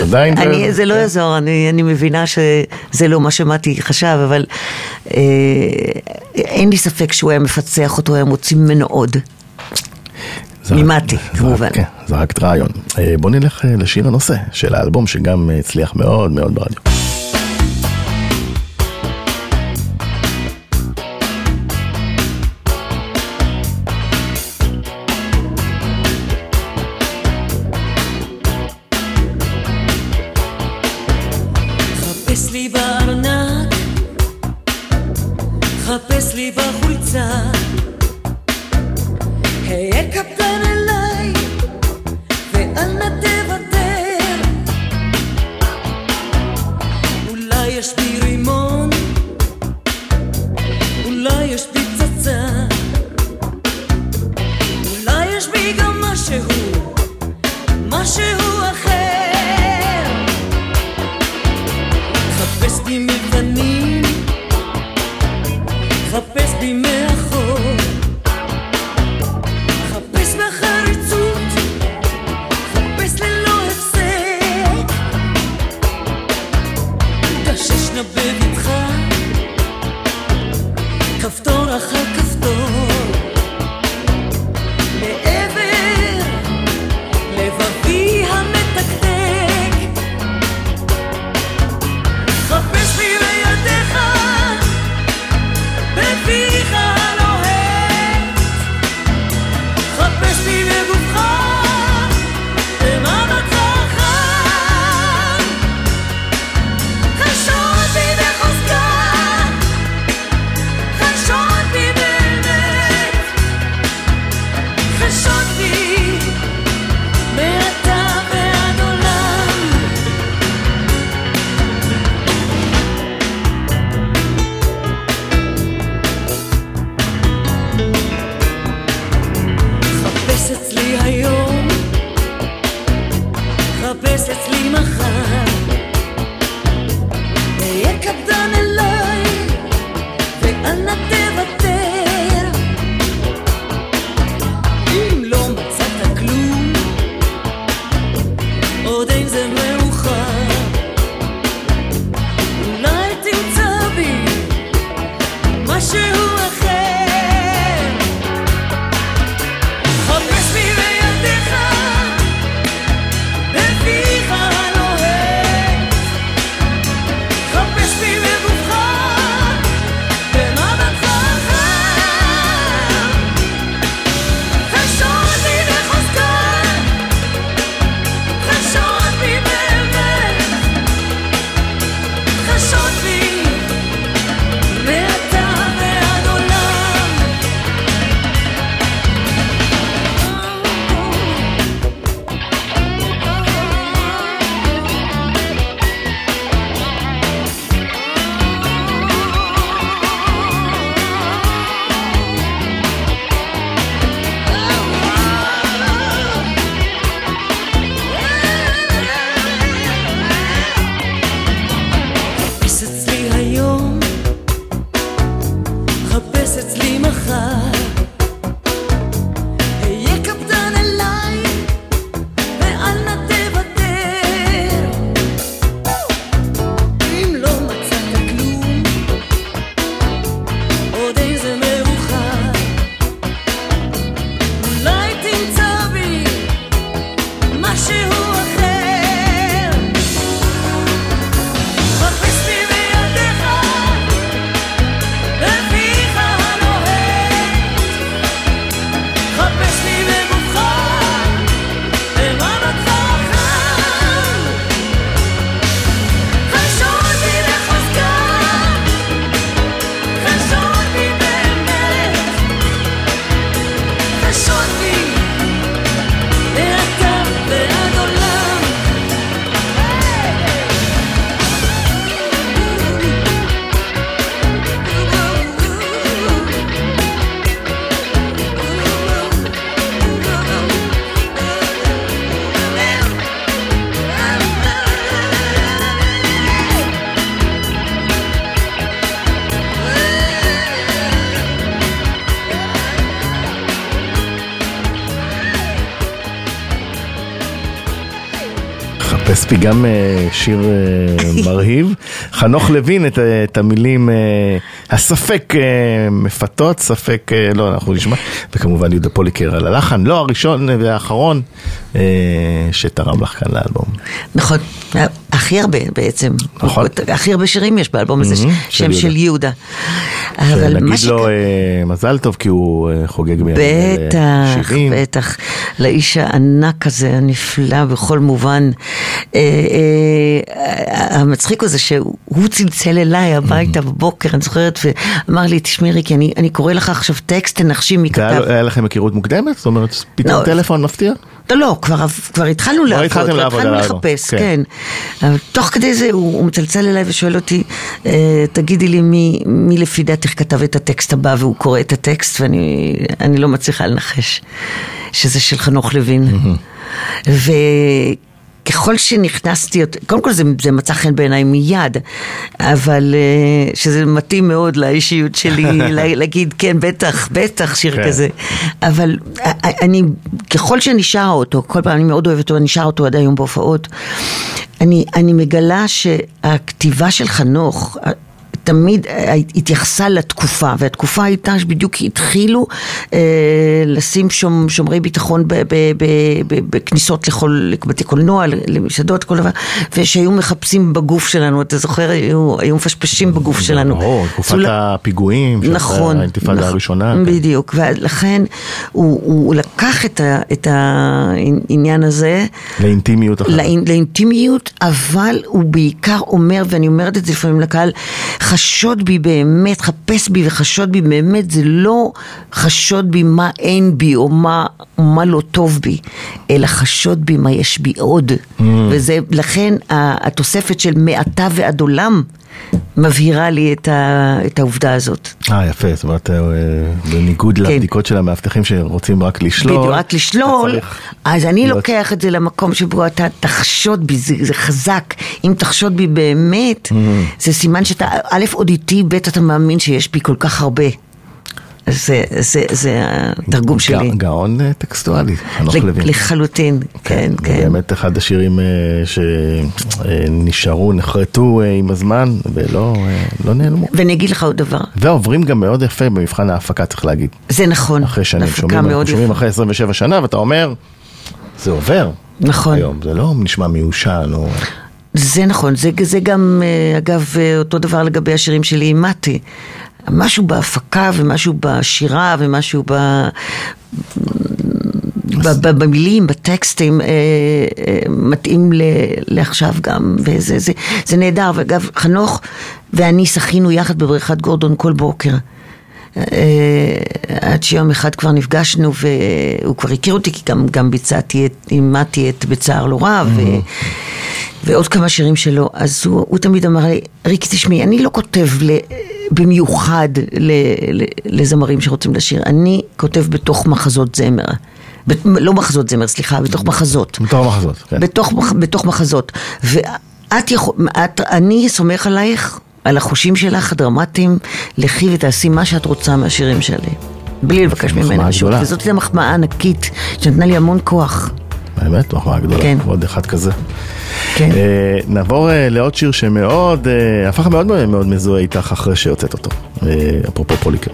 עדיין 0.00 0.38
אני, 0.38 0.72
זה 0.72 0.84
לא 0.84 0.94
יעזור, 0.94 1.38
אני, 1.38 1.70
אני 1.70 1.82
מבינה 1.82 2.24
שזה 2.26 3.08
לא 3.08 3.20
מה 3.20 3.30
שמתי 3.30 3.82
חשב, 3.82 4.18
אבל 4.24 4.44
אה, 5.14 5.20
אין 6.36 6.70
לי 6.70 6.76
ספק 6.76 7.12
שהוא 7.12 7.30
היה 7.30 7.38
מפצח 7.38 7.96
אותו, 7.98 8.14
היה 8.14 8.24
מוציא 8.24 8.56
ממנו 8.56 8.86
עוד. 8.86 9.16
ממתי, 10.70 11.18
כמובן. 11.18 11.68
כן, 11.72 11.82
זרקת 12.06 12.42
רעיון. 12.42 12.68
אה, 12.98 13.14
בוא 13.20 13.30
נלך 13.30 13.64
אה, 13.64 13.76
לשיר 13.78 14.06
הנושא 14.06 14.34
של 14.52 14.74
האלבום, 14.74 15.06
שגם 15.06 15.50
אה, 15.50 15.58
הצליח 15.58 15.96
מאוד 15.96 16.30
מאוד 16.30 16.54
ברדיו. 16.54 17.03
כפתור 81.24 81.76
אחר 81.76 82.04
כפתור, 82.16 82.23
בי 299.46 299.56
גם 299.56 299.84
אה, 299.84 300.28
שיר 300.32 300.60
אה, 300.64 301.32
מרהיב. 301.46 301.94
חנוך 302.32 302.70
לוין 302.70 303.06
את, 303.06 303.18
אה, 303.18 303.44
את 303.44 303.58
המילים 303.58 304.08
הספק 304.90 305.54
מפתות, 306.10 306.80
ספק, 306.80 307.30
לא, 307.54 307.68
אנחנו 307.74 307.92
נשמע, 307.92 308.16
וכמובן 308.54 308.92
יהודה 308.92 309.08
פוליקר 309.08 309.54
על 309.56 309.66
הלחן, 309.66 310.04
לא 310.04 310.18
הראשון 310.18 310.68
והאחרון 310.68 311.42
שתרם 312.72 313.22
לך 313.22 313.30
כאן 313.38 313.52
לאלבום. 313.52 313.86
נכון, 314.34 314.58
הכי 315.34 315.60
הרבה 315.60 315.78
בעצם. 315.96 316.32
נכון. 316.62 316.86
הכי 317.12 317.32
הרבה 317.32 317.46
שירים 317.46 317.78
יש 317.78 317.92
באלבום 317.92 318.20
הזה, 318.20 318.34
שם 318.68 318.92
של 318.92 319.16
יהודה. 319.16 319.50
אבל 320.38 320.74
מה 320.74 320.80
נגיד 320.80 320.96
שק- 320.96 321.08
לו 321.08 321.28
אה, 321.28 321.32
מזל 321.86 322.18
טוב 322.18 322.36
כי 322.38 322.48
הוא 322.48 322.90
אה, 322.90 323.06
חוגג 323.06 323.42
בימים 323.42 323.54
בטח, 324.08 324.62
70. 324.62 324.92
בטח. 324.96 325.36
לאיש 325.78 326.16
הענק 326.16 326.86
הזה, 326.86 327.10
הנפלא 327.16 327.84
בכל 327.84 328.18
מובן. 328.18 328.70
אה, 329.34 329.40
המצחיק 331.10 331.62
הוא 331.62 331.68
זה 331.68 331.78
שהוא 331.78 332.14
צלצל 332.50 332.98
אליי 332.98 333.34
הביתה 333.34 333.80
בבוקר, 333.80 334.28
אני 334.34 334.42
זוכרת, 334.42 334.78
ואמר 335.28 335.42
לי, 335.42 335.60
תשמעי 335.60 335.92
ריקי, 335.92 336.14
אני, 336.14 336.50
קורא 336.50 336.72
לך 336.72 336.88
עכשיו 336.88 337.16
טקסט, 337.26 337.56
תנחשי 337.56 337.96
מי 337.96 338.10
כתב. 338.10 338.42
היה 338.46 338.62
לכם 338.62 338.84
היכרות 338.84 339.14
מוקדמת? 339.14 339.56
זאת 339.56 339.66
אומרת, 339.66 339.94
פתאום 340.14 340.40
לא. 340.40 340.44
טלפון 340.44 340.82
מפתיע? 340.82 341.12
לא, 341.50 341.56
לא, 341.56 341.78
כבר, 341.82 342.04
התחלנו 342.50 342.84
לעבוד, 342.84 343.10
כבר 343.10 343.46
התחלנו 343.46 343.74
לחפש, 343.74 344.30
כן. 344.30 344.60
תוך 345.52 345.66
כדי 345.66 345.94
זה 345.94 346.08
הוא, 346.12 346.34
הוא 346.34 346.44
מצלצל 346.44 346.88
אליי 346.88 347.04
ושואל 347.06 347.36
אותי, 347.36 347.62
אה, 348.06 348.44
תגידי 348.52 348.88
לי 348.88 349.00
מי, 349.00 349.40
מי 349.46 349.78
לפי 349.78 350.02
דעתך 350.02 350.38
כתב 350.38 350.62
את 350.62 350.76
הטקסט 350.76 351.12
הבא, 351.12 351.34
והוא 351.38 351.56
קורא 351.56 351.80
את 351.80 351.92
הטקסט 351.92 352.40
ואני 352.40 352.96
אני 353.20 353.36
לא 353.36 353.48
מצליחה 353.48 353.86
לנחש 353.86 354.42
שזה 355.12 355.40
של 355.40 355.58
חנוך 355.58 355.94
לוין. 355.94 356.40
וככל 358.68 358.96
שנכנסתי, 358.96 359.80
קודם 360.06 360.22
כל 360.22 360.32
זה, 360.32 360.42
זה 360.62 360.72
מצא 360.72 360.92
חן 360.94 361.14
בעיניי 361.14 361.44
מיד, 361.44 361.96
אבל 362.60 363.14
אה, 363.14 363.70
שזה 363.74 364.04
מתאים 364.06 364.48
מאוד 364.48 364.76
לאישיות 364.76 365.34
שלי, 365.34 365.62
לה- 365.94 366.14
להגיד 366.14 366.54
כן, 366.58 366.76
בטח, 366.80 367.28
בטח, 367.32 367.74
שיר 367.74 367.96
כן. 367.96 368.06
כזה. 368.08 368.28
אבל 368.82 369.18
א- 369.42 369.48
א- 369.66 369.84
אני, 369.84 370.02
ככל 370.50 370.80
שאני 370.80 371.02
שרה 371.02 371.30
אותו, 371.30 371.62
כל 371.66 371.82
פעם 371.82 371.96
אני 371.96 372.04
מאוד 372.04 372.26
אוהבת 372.26 372.40
אותו, 372.40 372.56
אני 372.56 372.68
שרה 372.68 372.84
אותו 372.84 373.06
עד 373.06 373.16
היום 373.16 373.34
בהופעות, 373.34 373.88
אני, 374.80 375.04
אני 375.16 375.32
מגלה 375.32 375.84
שהכתיבה 375.88 377.10
של 377.10 377.28
חנוך, 377.28 377.96
תמיד 378.64 379.06
אה, 379.06 379.34
התייחסה 379.56 380.08
לתקופה, 380.08 380.72
והתקופה 380.78 381.24
הייתה 381.24 381.58
שבדיוק 381.58 381.94
התחילו 382.00 382.66
אה, 383.12 383.18
לשים 383.86 384.30
שומ, 384.30 384.68
שומרי 384.68 385.00
ביטחון 385.00 385.48
ב, 385.48 385.54
ב, 385.54 385.74
ב, 385.96 386.04
ב, 386.46 386.60
בכניסות 386.76 387.28
לכל, 387.28 387.70
לבתי 387.84 388.04
קולנוע, 388.04 388.44
למסעדות, 388.66 389.24
כל 389.24 389.36
דבר, 389.36 389.50
ושהיו 389.96 390.30
מחפשים 390.30 390.92
בגוף 390.92 391.28
שלנו, 391.28 391.62
אתה 391.62 391.78
זוכר, 391.78 392.10
היו, 392.10 392.56
היו 392.60 392.76
מפשפשים 392.76 393.34
בגוף 393.34 393.60
שלנו. 393.60 393.96
ברור, 393.96 394.26
תקופת 394.32 394.52
הוא- 394.54 394.62
הפיגועים, 394.68 395.60
נכון, 395.72 396.16
האינתיפאדה 396.18 396.52
נכון, 396.60 396.68
הראשונה. 396.68 397.14
כן. 397.14 397.24
בדיוק, 397.24 397.74
ולכן 397.78 398.42
הוא, 398.92 399.20
הוא 399.24 399.54
לקח 399.54 400.04
את, 400.04 400.20
ה, 400.20 400.40
את 400.52 400.66
העניין 400.70 402.02
הזה 402.02 402.46
לאינטימיות 402.80 403.42
אחרת. 403.42 403.54
לאינ, 403.54 403.84
לאינטימיות, 403.88 404.70
אבל 404.82 405.42
הוא 405.46 405.64
בעיקר 405.64 406.18
אומר, 406.26 406.62
ואני 406.68 406.88
אומרת 406.88 407.16
את 407.16 407.24
זה 407.24 407.32
לפעמים 407.32 407.60
לקהל, 407.60 407.92
חשוד 408.54 409.04
בי 409.04 409.18
באמת, 409.18 409.80
חפש 409.80 410.28
בי 410.28 410.46
וחשוד 410.46 410.92
בי 410.92 411.00
באמת, 411.00 411.50
זה 411.50 411.60
לא 411.64 412.12
חשוד 412.52 413.10
בי 413.10 413.22
מה 413.22 413.50
אין 413.58 413.98
בי 413.98 414.14
או 414.16 414.28
מה, 414.28 414.66
מה 414.98 415.24
לא 415.24 415.42
טוב 415.50 415.78
בי, 415.82 415.98
אלא 416.50 416.66
חשוד 416.66 417.26
בי 417.26 417.36
מה 417.36 417.52
יש 417.52 417.78
בי 417.78 417.92
עוד. 417.98 418.32
Mm. 418.32 418.62
וזה, 418.90 419.18
לכן 419.30 419.74
התוספת 419.90 420.80
של 420.80 420.92
מעתה 420.96 421.48
ועד 421.52 421.80
עולם 421.80 422.22
מבהירה 422.96 423.50
לי 423.50 423.72
את, 423.72 423.88
ה, 423.88 424.38
את 424.46 424.58
העובדה 424.58 424.94
הזאת. 424.94 425.28
אה, 425.50 425.66
יפה, 425.66 425.88
זאת 425.94 426.04
אומרת, 426.04 426.30
אה, 426.30 426.40
בניגוד 427.12 427.56
כן. 427.58 427.62
לבדיקות 427.62 428.06
של 428.06 428.16
המאבטחים 428.16 428.64
שרוצים 428.64 429.22
רק 429.22 429.42
לשלול. 429.42 429.78
בדיוק, 429.78 429.94
רק 429.94 430.12
לשלול, 430.12 430.78
אז 431.24 431.44
אני 431.44 431.62
להיות- 431.62 431.76
לוקח 431.76 432.12
את 432.12 432.20
זה 432.20 432.30
למקום 432.30 432.74
שבו 432.74 433.06
אתה 433.06 433.26
תחשוד 433.40 434.06
בי, 434.06 434.16
זה, 434.16 434.34
זה 434.40 434.54
חזק. 434.54 435.14
אם 435.44 435.54
תחשוד 435.58 435.96
בי 435.96 436.06
באמת, 436.06 436.88
Mm. 436.92 436.94
זה 437.40 437.52
סימן 437.52 437.84
שאתה, 437.84 438.06
א', 438.30 438.44
עוד 438.52 438.68
איתי, 438.68 439.02
ב', 439.08 439.14
אתה 439.14 439.40
מאמין 439.40 439.78
שיש 439.78 440.12
בי 440.12 440.20
כל 440.22 440.34
כך 440.38 440.62
הרבה. 440.62 440.84
זה, 441.88 442.24
זה, 442.38 442.64
זה 442.72 443.02
התרגום 443.48 443.78
שלי. 443.78 444.08
גא- 444.10 444.14
גאון 444.16 444.60
אה, 444.60 444.72
טקסטואלי, 444.72 445.36
חנוך 445.36 445.74
לוין. 445.74 446.08
לחלוטין, 446.08 446.80
כן, 447.04 447.30
זה 447.40 447.44
כן. 447.46 447.56
באמת 447.58 447.92
אחד 447.92 448.16
השירים 448.16 448.58
אה, 448.60 448.64
שנשארו, 450.04 450.92
נחרטו 450.92 451.60
אה, 451.62 451.70
עם 451.72 451.90
הזמן 451.90 452.32
ולא 452.52 452.94
לא 453.44 453.54
נעלמו. 453.54 453.86
ואני 453.92 454.12
אגיד 454.12 454.30
לך 454.30 454.42
עוד 454.42 454.56
דבר, 454.56 454.80
ועוברים 454.96 455.42
גם 455.42 455.60
מאוד 455.60 455.82
יפה 455.82 456.10
במבחן 456.10 456.50
ההפקה, 456.50 456.86
צריך 456.86 457.04
להגיד. 457.04 457.30
זה 457.48 457.66
נכון. 457.66 458.02
אחרי 458.02 458.24
שנים 458.24 458.48
שומעים. 458.48 459.30
אחרי 459.30 459.48
27 459.48 459.94
שנה, 459.94 460.22
ואתה 460.22 460.36
אומר, 460.36 460.72
זה 461.62 461.70
עובר. 461.70 462.10
נכון. 462.40 462.74
היום, 462.74 463.00
זה 463.02 463.14
לא 463.14 463.34
נשמע 463.38 463.66
מיושן 463.66 464.30
או... 464.34 464.48
זה 465.14 465.46
נכון, 465.46 465.76
זה, 465.76 465.90
זה 466.02 466.20
גם, 466.22 466.62
אגב, 466.98 467.34
אותו 467.58 467.78
דבר 467.78 468.02
לגבי 468.02 468.32
השירים 468.32 468.62
שלי 468.64 468.86
עם 468.86 469.02
מתי. 469.02 469.38
משהו 470.10 470.46
בהפקה 470.46 471.10
ומשהו 471.14 471.54
בשירה 471.60 472.36
ומשהו 472.38 472.84
ב... 472.86 472.92
במילים, 475.62 476.26
בטקסטים, 476.26 477.00
אה, 477.00 477.06
אה, 477.06 477.98
מתאים 478.08 478.72
ל- 478.72 478.82
לעכשיו 479.28 479.74
גם, 479.80 480.16
וזה 480.18 480.58
זה, 480.58 480.72
זה 481.06 481.16
נהדר. 481.16 481.50
ואגב, 481.54 481.90
חנוך 481.96 482.40
ואני 482.92 483.26
שחינו 483.26 483.72
יחד 483.72 483.98
בבריכת 483.98 484.40
גורדון 484.40 484.74
כל 484.78 484.92
בוקר. 484.92 485.34
אה, 486.16 486.22
עד 487.40 487.62
שיום 487.62 487.90
אחד 487.90 488.14
כבר 488.14 488.32
נפגשנו 488.32 488.92
והוא 488.94 489.76
כבר 489.76 489.92
הכיר 489.92 490.14
אותי 490.14 490.32
כי 490.32 490.42
גם, 490.46 490.66
גם 490.70 490.90
ביצעתי 490.90 491.46
את, 491.46 491.52
אימדתי 491.70 492.30
את 492.30 492.44
בצער 492.44 492.86
לא 492.86 493.02
רע 493.02 493.24
ו, 493.36 493.40
ועוד 494.64 494.88
כמה 494.88 495.08
שירים 495.08 495.36
שלו. 495.36 495.70
אז 495.72 496.06
הוא, 496.06 496.26
הוא 496.28 496.38
תמיד 496.38 496.66
אמר 496.66 496.86
לי 496.86 497.00
ריקי 497.26 497.48
תשמעי 497.50 497.82
אני 497.82 498.02
לא 498.02 498.10
כותב 498.12 498.48
ל, 498.60 498.76
במיוחד 499.30 500.08
ל, 500.32 500.52
ל, 500.92 501.04
לזמרים 501.24 501.80
שרוצים 501.80 502.14
לשיר. 502.14 502.42
אני 502.46 502.82
כותב 502.96 503.24
בתוך 503.28 503.66
מחזות 503.66 504.14
זמר. 504.14 504.44
ב, 505.06 505.12
לא 505.24 505.52
מחזות 505.52 505.88
זמר 505.88 506.06
סליחה 506.06 506.40
בתוך 506.40 506.64
מחזות. 506.64 507.18
בתור 507.20 507.44
מחזות, 507.44 507.76
כן. 507.76 508.00
בתוך, 508.00 508.32
בתוך 508.58 508.84
מחזות. 508.84 509.32
ואת 509.64 510.50
יכול, 510.50 510.74
את, 511.04 511.20
אני 511.20 511.68
סומך 511.68 512.06
עלייך, 512.06 512.60
על 512.84 512.96
החושים 512.96 513.36
שלך 513.36 513.72
הדרמטיים, 513.72 514.38
לכי 514.78 515.08
ותעשי 515.14 515.48
מה 515.48 515.64
שאת 515.64 515.86
רוצה 515.86 516.16
מהשירים 516.16 516.60
שלי. 516.62 516.90
בלי 517.42 517.66
לבקש 517.66 517.92
ממנה. 517.92 518.28
גדולה. 518.38 518.62
וזאת 518.62 518.80
הייתה 518.80 518.92
מחמאה 518.92 519.34
ענקית, 519.34 519.90
שנתנה 520.20 520.46
לי 520.46 520.56
המון 520.56 520.78
כוח. 520.84 521.30
באמת, 521.82 522.12
מחמאה 522.12 522.38
גדולה. 522.40 522.62
כן. 522.62 522.78
עוד 522.86 523.04
אחד 523.04 523.26
כזה. 523.26 523.50
כן. 524.34 524.50
אה, 524.52 524.98
נעבור 525.08 525.50
אה, 525.50 525.68
לעוד 525.68 525.94
שיר 525.94 526.10
שמאוד, 526.10 526.88
אה, 526.88 527.28
הפך 527.28 527.46
מאוד 527.46 527.66
מאוד 527.66 528.06
מזוהה 528.06 528.40
איתך 528.40 528.68
אחרי 528.72 528.96
שהוצאת 528.96 529.32
אותו. 529.32 529.50
אה, 529.86 530.20
אפרופו 530.28 530.56
פוליקר. 530.56 530.90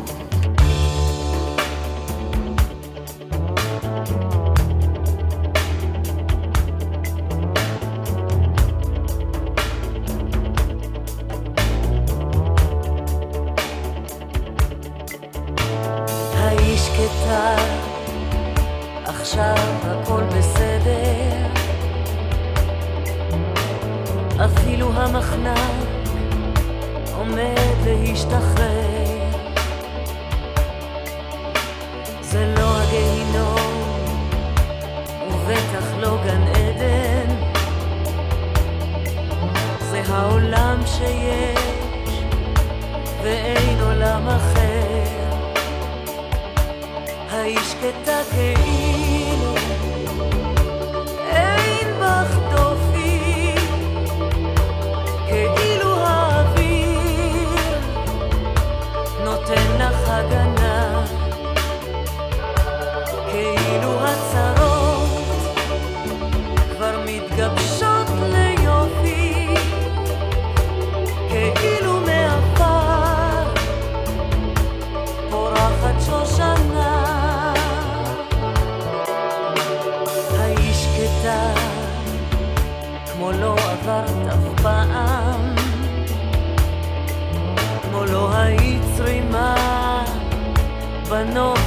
no 91.31 91.60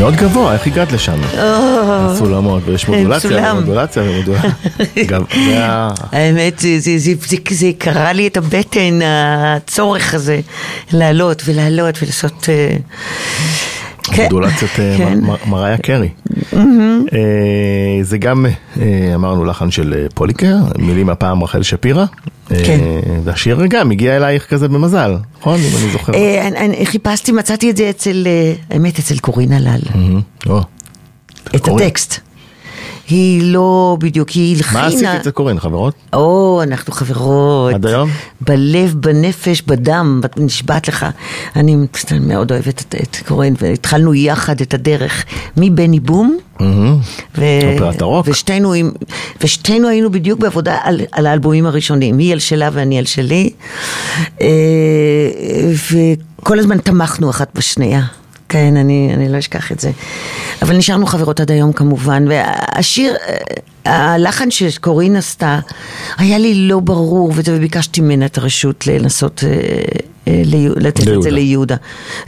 מאוד 0.00 0.16
גבוה, 0.16 0.52
איך 0.52 0.66
הגעת 0.66 0.92
לשם? 0.92 1.18
סולמות, 2.18 2.62
ויש 2.66 2.88
מודולציה, 2.88 3.30
סולם. 3.30 3.56
ומודולציה, 3.56 4.02
האמת, 6.12 6.62
זה, 7.50 7.70
קרע 7.78 8.12
לי 8.12 8.26
את 8.26 8.36
הבטן, 8.36 8.98
הצורך 9.02 10.14
הזה, 10.14 10.40
לעלות 10.92 11.42
ולעלות 11.46 11.98
ולעשות... 12.02 12.48
אה, 14.10 14.16
כן, 14.16 14.28
אה, 14.82 14.96
כן. 14.98 15.18
מריה 15.46 15.76
קרי. 15.76 16.08
אה, 16.52 16.58
זה 18.02 18.18
גם, 18.18 18.46
אה, 18.80 19.12
אמרנו, 19.14 19.44
לחן 19.44 19.70
של 19.70 20.06
פוליקר, 20.14 20.56
מילים 20.78 21.10
הפעם 21.10 21.44
רחל 21.44 21.62
שפירא. 21.62 22.04
כן. 22.48 22.80
והשיר 23.24 23.66
גם 23.68 23.90
הגיע 23.90 24.16
אלייך 24.16 24.46
כזה 24.46 24.68
במזל, 24.68 25.16
נכון? 25.40 25.54
אם 25.60 25.76
אני 25.82 25.92
זוכר. 25.92 26.12
חיפשתי, 26.84 27.32
מצאתי 27.32 27.70
את 27.70 27.76
זה 27.76 27.90
אצל, 27.90 28.26
האמת, 28.70 28.98
אצל 28.98 29.18
קורין 29.18 29.52
הלל. 29.52 29.80
או, 30.46 30.60
את. 31.56 31.68
הטקסט. 31.68 32.29
היא 33.10 33.52
לא 33.52 33.96
בדיוק, 34.00 34.28
היא 34.28 34.56
הלחינה... 34.56 34.80
מה 34.80 34.86
עשית 34.86 35.08
אצל 35.08 35.30
קורין, 35.30 35.60
חברות? 35.60 35.94
או, 36.12 36.60
אנחנו 36.62 36.92
חברות. 36.92 37.74
עד 37.74 37.86
היום? 37.86 38.10
בלב, 38.40 38.94
בנפש, 39.00 39.62
בדם, 39.62 40.20
נשבעת 40.36 40.88
לך. 40.88 41.06
אני 41.56 41.76
מאוד 42.20 42.52
אוהבת 42.52 42.80
את, 42.80 42.94
את 43.02 43.16
קורן, 43.28 43.52
והתחלנו 43.60 44.14
יחד 44.14 44.60
את 44.60 44.74
הדרך 44.74 45.24
מבני 45.56 46.00
בום. 46.00 46.38
ו... 47.38 47.44
הרוק. 48.00 48.26
ושתינו. 48.28 48.74
ושתינו 49.42 49.88
היינו 49.88 50.10
בדיוק 50.10 50.40
בעבודה 50.40 50.78
על, 50.82 51.00
על 51.12 51.26
האלבומים 51.26 51.66
הראשונים, 51.66 52.18
היא 52.18 52.32
על 52.32 52.38
שלה 52.38 52.68
ואני 52.72 52.98
על 52.98 53.04
שלי, 53.04 53.50
אה, 54.40 54.46
וכל 55.92 56.58
הזמן 56.58 56.78
תמכנו 56.78 57.30
אחת 57.30 57.50
בשנייה. 57.54 58.02
כן, 58.50 58.76
אני, 58.76 59.10
אני 59.14 59.28
לא 59.28 59.38
אשכח 59.38 59.72
את 59.72 59.80
זה. 59.80 59.90
אבל 60.62 60.76
נשארנו 60.76 61.06
חברות 61.06 61.40
עד 61.40 61.50
היום 61.50 61.72
כמובן, 61.72 62.24
והשיר, 62.28 63.14
אה, 63.86 64.12
הלחן 64.12 64.50
שקורין 64.50 65.16
עשתה, 65.16 65.58
היה 66.18 66.38
לי 66.38 66.54
לא 66.54 66.80
ברור, 66.80 67.32
וביקשתי 67.34 68.00
ממנה 68.00 68.26
את 68.26 68.38
הרשות 68.38 68.86
לנסות 68.86 69.44
אה, 69.46 69.50
אה, 70.28 70.42
לתת 70.76 71.08
את. 71.08 71.22
זה 71.22 71.30
ליהודה. 71.30 71.76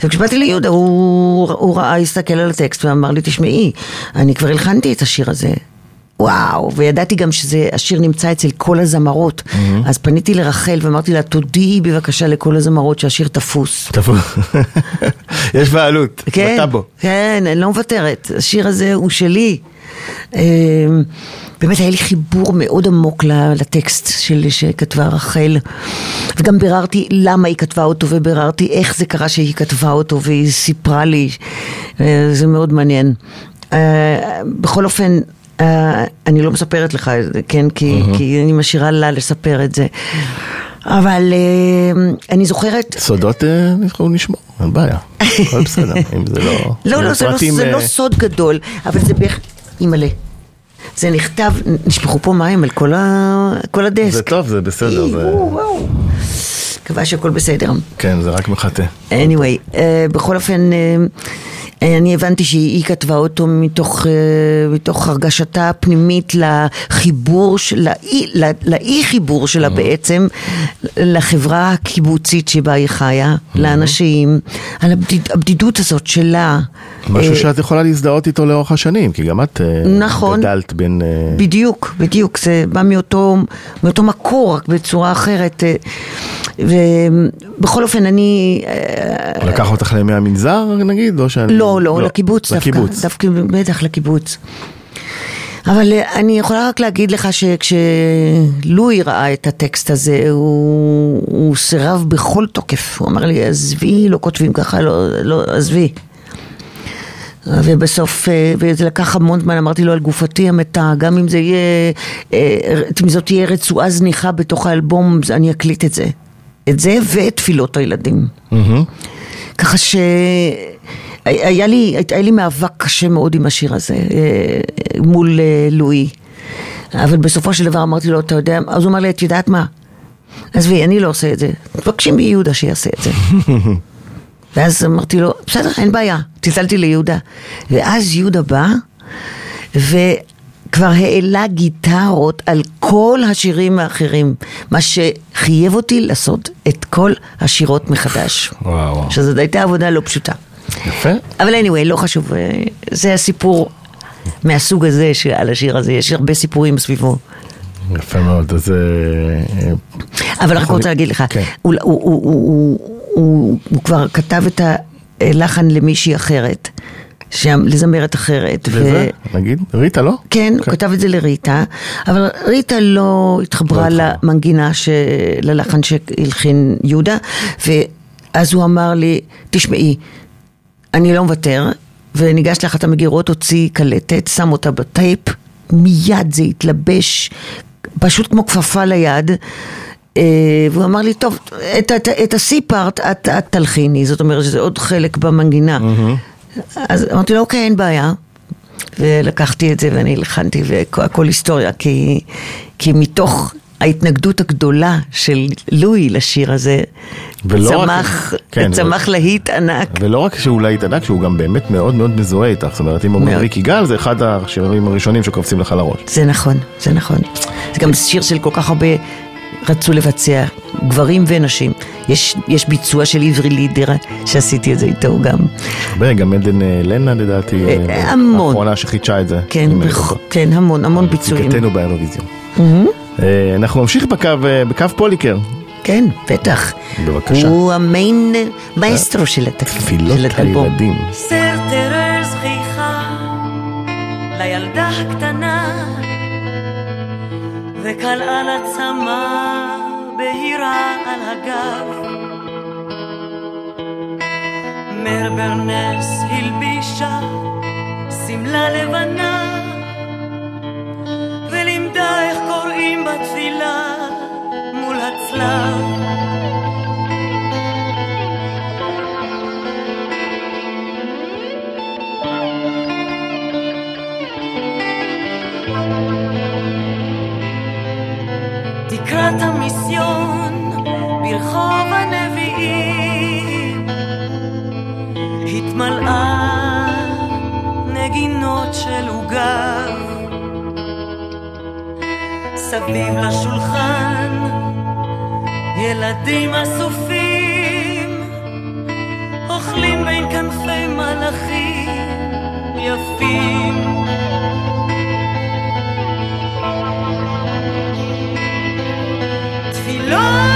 וכשבאתי 0.03 0.37
ליהודה, 0.37 0.69
הוא, 0.69 1.51
הוא 1.51 1.77
ראה, 1.77 1.97
הסתכל 1.97 2.33
על 2.33 2.49
הטקסט 2.49 2.85
ואמר 2.85 3.11
לי, 3.11 3.21
תשמעי, 3.23 3.71
אני 4.15 4.35
כבר 4.35 4.47
הלחנתי 4.47 4.93
את 4.93 5.01
השיר 5.01 5.29
הזה. 5.29 5.53
וואו, 6.19 6.71
וידעתי 6.75 7.15
גם 7.15 7.31
שהשיר 7.31 7.99
נמצא 7.99 8.31
אצל 8.31 8.51
כל 8.57 8.79
הזמרות. 8.79 9.43
אז 9.85 9.97
פניתי 9.97 10.33
לרחל 10.33 10.79
ואמרתי 10.81 11.13
לה, 11.13 11.21
תודיעי 11.21 11.81
בבקשה 11.81 12.27
לכל 12.27 12.55
הזמרות 12.55 12.99
שהשיר 12.99 13.27
תפוס. 13.27 13.89
טוב. 13.91 14.09
יש 15.53 15.69
בעלות, 15.69 16.23
כן, 16.31 16.53
בטאבו. 16.53 16.83
כן, 16.99 17.43
אני 17.47 17.59
לא 17.59 17.67
מוותרת. 17.67 18.31
השיר 18.37 18.67
הזה 18.67 18.93
הוא 18.93 19.09
שלי. 19.09 19.57
אה, 20.35 20.41
באמת 21.61 21.77
היה 21.77 21.89
לי 21.89 21.97
חיבור 21.97 22.53
מאוד 22.53 22.87
עמוק 22.87 23.23
לטקסט 23.55 24.19
של, 24.19 24.49
שכתבה 24.49 25.07
רחל. 25.07 25.57
וגם 26.37 26.59
ביררתי 26.59 27.07
למה 27.11 27.47
היא 27.47 27.55
כתבה 27.55 27.83
אותו, 27.83 28.07
וביררתי 28.09 28.67
איך 28.71 28.97
זה 28.97 29.05
קרה 29.05 29.29
שהיא 29.29 29.53
כתבה 29.53 29.91
אותו, 29.91 30.21
והיא 30.21 30.51
סיפרה 30.51 31.05
לי. 31.05 31.29
אה, 32.01 32.29
זה 32.33 32.47
מאוד 32.47 32.73
מעניין. 32.73 33.13
אה, 33.73 34.41
בכל 34.61 34.85
אופן, 34.85 35.19
אה, 35.59 36.05
אני 36.27 36.41
לא 36.41 36.51
מספרת 36.51 36.93
לך 36.93 37.07
את 37.07 37.33
זה, 37.33 37.41
כן? 37.47 37.69
כי, 37.69 38.01
כי 38.17 38.41
אני 38.43 38.51
משאירה 38.51 38.91
לה 38.91 39.11
לספר 39.11 39.63
את 39.63 39.75
זה. 39.75 39.87
אבל 40.85 41.33
אה, 41.33 42.11
אני 42.31 42.45
זוכרת... 42.45 42.95
סודות 42.99 43.43
אה, 43.43 43.73
אנחנו 43.83 44.09
נשמור, 44.09 44.41
אין 44.59 44.73
בעיה. 44.73 44.97
הכל 45.19 45.63
בסדר, 45.63 45.93
אם 46.15 46.25
זה 46.27 46.39
לא... 46.39 46.75
לא, 46.85 47.03
לא, 47.03 47.13
זה, 47.13 47.25
לא, 47.25 47.31
פרטים, 47.31 47.53
זה 47.53 47.63
אה, 47.65 47.71
לא 47.71 47.79
סוד 47.79 48.15
גדול, 48.15 48.59
אבל 48.85 48.99
זה 48.99 49.13
בערך... 49.13 49.39
אימא'לה. 49.81 50.07
זה 50.97 51.09
נכתב, 51.09 51.51
נשפכו 51.87 52.19
פה 52.21 52.33
מים 52.33 52.63
על 52.63 52.69
כל, 52.69 52.93
ה, 52.93 53.53
כל 53.71 53.85
הדסק. 53.85 54.11
זה 54.11 54.21
טוב, 54.21 54.47
זה 54.47 54.61
בסדר, 54.61 55.07
זה... 55.07 55.17
וואו, 55.17 55.51
וואו. 55.53 55.87
מקווה 56.83 57.05
שהכל 57.05 57.29
בסדר. 57.29 57.71
כן, 57.97 58.21
זה 58.21 58.29
רק 58.29 58.47
מחטא. 58.49 58.83
anyway, 59.09 59.71
uh, 59.71 59.75
בכל 60.11 60.35
אופן, 60.35 60.69
uh, 60.71 61.19
אני 61.83 62.13
הבנתי 62.13 62.43
שהיא 62.43 62.83
כתבה 62.83 63.15
אותו 63.15 63.47
מתוך, 63.47 64.01
uh, 64.01 64.05
מתוך 64.73 65.07
הרגשתה 65.07 65.69
הפנימית 65.69 66.33
לחיבור, 66.35 67.57
של- 67.57 67.79
לאי, 67.79 68.27
לא- 68.33 68.47
לאי 68.65 69.03
חיבור 69.03 69.47
שלה 69.47 69.69
בעצם, 69.69 70.27
לחברה 70.97 71.71
הקיבוצית 71.71 72.47
שבה 72.47 72.73
היא 72.73 72.87
חיה, 72.87 73.35
לאנשים, 73.55 74.39
על 74.79 74.91
הבדיד, 74.91 75.29
הבדידות 75.33 75.79
הזאת 75.79 76.07
שלה. 76.07 76.59
משהו 77.09 77.31
אה, 77.33 77.37
שאת 77.37 77.57
יכולה 77.57 77.83
להזדהות 77.83 78.27
איתו 78.27 78.45
לאורך 78.45 78.71
השנים, 78.71 79.11
כי 79.11 79.23
גם 79.23 79.41
את 79.41 79.61
אה, 79.61 79.89
נכון. 79.89 80.39
גדלת 80.39 80.73
בין... 80.73 81.01
אה, 81.01 81.35
בדיוק, 81.37 81.95
בדיוק, 81.99 82.39
זה 82.39 82.65
בא 82.69 82.81
מאותו, 82.83 83.37
מאותו 83.83 84.03
מקור, 84.03 84.55
רק 84.55 84.67
בצורה 84.67 85.11
אחרת. 85.11 85.63
אה, 86.59 86.65
ובכל 87.59 87.83
אופן, 87.83 88.05
אני... 88.05 88.63
אה, 88.67 89.45
לקח 89.45 89.71
אותך 89.71 89.93
לימי 89.93 90.13
המנזר 90.13 90.65
נגיד, 90.65 91.19
או 91.19 91.29
שאני... 91.29 91.53
לא, 91.53 91.81
לא, 91.81 92.01
לקיבוץ 92.01 92.51
דווקא. 92.51 92.69
לקיבוץ. 92.69 93.01
דווקא, 93.01 93.27
בטח 93.29 93.83
לקיבוץ. 93.83 94.37
אבל 95.67 95.93
אה, 95.93 96.19
אני 96.19 96.39
יכולה 96.39 96.69
רק 96.69 96.79
להגיד 96.79 97.11
לך 97.11 97.27
שכשלואי 97.33 99.01
ראה 99.01 99.33
את 99.33 99.47
הטקסט 99.47 99.89
הזה, 99.89 100.25
הוא, 100.29 101.23
הוא 101.25 101.55
סירב 101.55 102.05
בכל 102.07 102.45
תוקף. 102.51 102.97
הוא 102.99 103.09
אמר 103.09 103.25
לי, 103.25 103.43
עזבי, 103.43 104.09
לא 104.09 104.17
כותבים 104.21 104.53
ככה, 104.53 104.81
לא, 104.81 105.21
לא, 105.21 105.43
עזבי. 105.47 105.93
ובסוף, 107.47 108.29
אה, 108.29 108.53
וזה 108.57 108.85
לקח 108.85 109.15
המון 109.15 109.39
זמן, 109.39 109.57
אמרתי 109.57 109.83
לו 109.83 109.91
על 109.91 109.99
גופתי 109.99 110.49
המתה, 110.49 110.93
גם 110.97 111.17
אם 111.17 111.27
זה 111.27 111.37
יהיה, 111.37 111.91
אם 113.03 113.09
זאת 113.09 113.25
תהיה 113.25 113.45
רצועה 113.45 113.89
זניחה 113.89 114.31
בתוך 114.31 114.67
האלבום, 114.67 115.19
אני 115.29 115.51
אקליט 115.51 115.85
את 115.85 115.93
זה. 115.93 116.05
את 116.69 116.79
זה 116.79 116.97
ואת 117.03 117.37
תפילות 117.37 117.77
הילדים. 117.77 118.27
מהמם. 118.51 118.83
ככה 119.57 119.77
ש... 119.77 119.95
היה 121.25 121.67
לי, 121.67 121.95
היה 122.11 122.21
לי 122.21 122.31
מאבק 122.31 122.71
קשה 122.77 123.07
מאוד 123.09 123.35
עם 123.35 123.45
השיר 123.45 123.73
הזה, 123.73 123.93
אה, 123.93 124.59
מול 125.01 125.39
אה, 125.39 125.67
לואי. 125.71 126.09
אבל 126.93 127.17
בסופו 127.17 127.53
של 127.53 127.65
דבר 127.65 127.83
אמרתי 127.83 128.07
לו, 128.07 128.19
אתה 128.19 128.35
יודע, 128.35 128.59
אז 128.67 128.83
הוא 128.83 128.91
אמר 128.91 128.99
לי, 128.99 129.09
את 129.09 129.21
יודעת 129.21 129.47
מה? 129.47 129.65
עזבי, 130.53 130.83
אני 130.83 130.99
לא 130.99 131.07
עושה 131.07 131.33
את 131.33 131.39
זה. 131.39 131.51
תבקשי 131.71 132.11
מיהודה 132.11 132.53
שיעשה 132.53 132.89
את 132.99 133.03
זה. 133.03 133.11
ואז 134.55 134.85
אמרתי 134.85 135.19
לו, 135.19 135.33
בסדר, 135.47 135.69
אין 135.77 135.91
בעיה. 135.91 136.17
צלצלתי 136.41 136.77
ליהודה. 136.77 137.17
ואז 137.71 138.15
יהודה 138.15 138.41
בא, 138.41 138.67
וכבר 140.73 140.85
העלה 140.85 141.47
גיטרות 141.47 142.41
על 142.45 142.61
כל 142.79 143.19
השירים 143.31 143.79
האחרים, 143.79 144.35
מה 144.71 144.79
שחייב 144.81 145.75
אותי 145.75 146.01
לעשות 146.01 146.49
את 146.67 146.85
כל 146.85 147.13
השירות 147.41 147.89
מחדש. 147.89 148.51
וואו, 148.61 149.11
שזאת 149.11 149.37
הייתה 149.37 149.61
עבודה 149.61 149.89
לא 149.89 150.01
פשוטה. 150.05 150.31
יפה. 150.85 151.09
אבל 151.39 151.53
anyway, 151.55 151.85
לא 151.85 151.95
חשוב, 151.95 152.33
אה, 152.33 152.63
זה 152.91 153.13
הסיפור 153.13 153.69
מהסוג 154.43 154.85
הזה 154.85 155.11
על 155.35 155.49
השיר 155.49 155.77
הזה, 155.77 155.91
יש 155.91 156.11
הרבה 156.11 156.33
סיפורים 156.33 156.77
סביבו. 156.77 157.17
יפה 157.95 158.21
מאוד, 158.21 158.53
אז... 158.53 158.71
אה, 158.71 158.75
אה, 159.67 159.73
אבל 160.45 160.57
רק 160.57 160.69
רוצה 160.69 160.89
להגיד 160.89 161.07
לך, 161.07 161.23
כן. 161.29 161.43
הוא 161.61 163.59
כבר 163.83 164.07
כתב 164.07 164.43
את 164.47 164.61
הלחן 165.21 165.67
למישהי 165.67 166.15
אחרת, 166.15 166.69
שם, 167.33 167.61
לזמרת 167.65 168.15
אחרת. 168.15 168.69
וזה, 168.71 169.09
נגיד, 169.33 169.61
ריטה, 169.73 170.01
לא? 170.01 170.17
כן, 170.29 170.53
הוא 170.57 170.65
כתב 170.65 170.91
את 170.93 170.99
זה 170.99 171.07
לריטה, 171.07 171.63
אבל 172.07 172.27
ריטה 172.45 172.79
לא 172.79 173.39
התחברה 173.43 173.89
לא. 173.89 174.03
למנגינה, 174.23 174.73
ש... 174.73 174.89
ללחן 175.41 175.83
שהלחין 175.83 176.77
יהודה, 176.83 177.17
ואז 177.67 178.53
הוא 178.53 178.63
אמר 178.63 178.93
לי, 178.93 179.21
תשמעי, 179.49 179.95
אני 180.93 181.13
לא 181.13 181.23
מוותר, 181.23 181.71
וניגש 182.15 182.57
לאחת 182.63 182.83
המגירות, 182.83 183.29
הוציא 183.29 183.69
קלטת, 183.73 184.27
שם 184.27 184.51
אותה 184.51 184.71
בטייפ, 184.71 185.19
מיד 185.71 186.33
זה 186.33 186.43
התלבש, 186.43 187.29
פשוט 187.99 188.27
כמו 188.31 188.45
כפפה 188.45 188.85
ליד. 188.85 189.31
אה, 190.17 190.23
והוא 190.71 190.85
אמר 190.85 191.01
לי, 191.01 191.13
טוב, 191.13 191.39
את, 191.79 191.91
את, 191.91 192.07
את 192.23 192.33
ה-C 192.33 192.53
פארט 192.67 192.99
את, 192.99 193.29
את 193.29 193.45
תלחיני, 193.49 194.05
זאת 194.05 194.19
אומרת 194.19 194.43
שזה 194.43 194.59
עוד 194.59 194.77
חלק 194.77 195.17
במנגינה. 195.17 195.79
אז 196.89 197.07
אמרתי 197.13 197.33
לו, 197.33 197.39
אוקיי, 197.39 197.59
אין 197.59 197.75
בעיה. 197.75 198.13
ולקחתי 198.99 199.73
את 199.73 199.79
זה 199.79 199.89
ואני 199.93 200.15
הלחנתי 200.15 200.61
והכל 200.65 201.25
היסטוריה, 201.27 201.73
כי, 201.73 202.19
כי 202.79 202.93
מתוך 202.93 203.53
ההתנגדות 203.81 204.41
הגדולה 204.41 204.99
של 205.11 205.47
לואי 205.71 206.09
לשיר 206.09 206.51
הזה, 206.51 206.81
ולא 207.45 207.69
רק- 207.69 207.85
צמח, 207.87 208.33
כן, 208.51 208.71
צמח 208.71 209.07
להיט 209.07 209.49
ענק. 209.49 209.89
ולא 209.99 210.19
רק 210.19 210.39
שהוא 210.39 210.61
להיט 210.61 210.83
ענק, 210.83 211.03
שהוא 211.03 211.21
גם 211.21 211.37
באמת 211.37 211.71
מאוד 211.71 211.95
מאוד 211.95 212.19
מזוהה 212.19 212.49
איתך. 212.49 212.67
זאת 212.71 212.79
אומרת, 212.79 213.05
אם 213.05 213.15
אומרים. 213.15 213.37
ריק 213.37 213.57
יגאל, 213.57 213.85
זה 213.85 213.95
אחד 213.95 214.21
השירים 214.21 214.87
הראשונים 214.87 215.23
שקופצים 215.23 215.59
לך 215.59 215.71
לראש. 215.71 215.99
זה 216.07 216.25
נכון, 216.25 216.57
זה 216.79 216.93
נכון. 216.93 217.17
זה 217.73 217.79
גם 217.79 217.93
שיר 217.93 218.21
של 218.21 218.39
כל 218.39 218.49
כך 218.53 218.69
הרבה 218.69 218.87
רצו 219.69 219.93
לבצע, 219.93 220.43
גברים 220.87 221.23
ונשים. 221.27 221.71
יש, 222.09 222.35
יש 222.47 222.69
ביצוע 222.69 223.05
של 223.05 223.21
עברי 223.21 223.49
לידר, 223.49 223.85
שעשיתי 224.25 224.73
את 224.73 224.79
זה 224.79 224.85
איתו 224.85 225.19
גם. 225.21 225.37
הרבה, 225.93 226.13
גם 226.13 226.33
עדן 226.33 226.61
אה, 226.61 226.81
לנה 226.83 227.13
לדעתי, 227.13 227.65
אה, 227.65 227.77
אה, 227.89 228.11
המון. 228.11 228.47
האחרונה 228.47 228.75
שחידשה 228.75 229.21
את 229.21 229.27
זה. 229.27 229.39
כן, 229.49 229.69
טועה. 229.93 230.15
כן, 230.29 230.49
המון, 230.53 230.85
המון 230.85 231.09
ביצועים. 231.09 231.45
נציגתנו 231.47 231.71
באירוויזיון. 231.71 232.25
אה, 232.59 232.85
אנחנו 233.55 233.81
נמשיך 233.81 234.05
בקו, 234.05 234.29
בקו 234.67 234.85
פוליקר. 234.95 235.37
כן, 235.83 236.05
בטח. 236.31 236.73
בבקשה. 237.05 237.47
הוא 237.47 237.73
המיין 237.73 238.35
מאסטרו 238.77 239.25
של 239.25 239.47
התק- 239.47 239.63
תפילות. 239.77 240.17
הילדים. 240.37 240.93
סר 241.11 241.35
טרר 241.69 242.23
זכיחה 242.23 243.03
לילדה 244.37 244.89
הקטנה 244.89 245.83
וקלעה 247.83 248.43
לצמא 248.43 249.77
בהירה 250.17 250.95
על 251.05 251.19
הגב. 251.21 251.87
מר 255.03 255.29
ברנס 255.35 256.21
הלבישה 256.29 257.19
שמלה 258.27 258.69
לבנה 258.69 259.59
ולימדה 261.49 262.29
איך 262.29 262.37
קוראים 262.47 263.05
בתפילה 263.05 263.95
מול 264.73 264.97
הצלב 264.99 266.03
ברחוב 281.33 281.87
הנביאים. 281.91 283.87
התמלאה 285.47 286.87
נגינות 287.93 288.73
של 288.73 289.07
עוגב 289.07 289.99
סביב 292.55 293.17
לשולחן 293.17 294.47
ילדים 295.77 296.53
אסופים. 296.53 298.23
אוכלים 299.49 300.05
בין 300.05 300.31
כנפי 300.31 300.87
מלאכים 300.87 301.89
יפים. 302.77 304.03
תפילות 309.71 310.52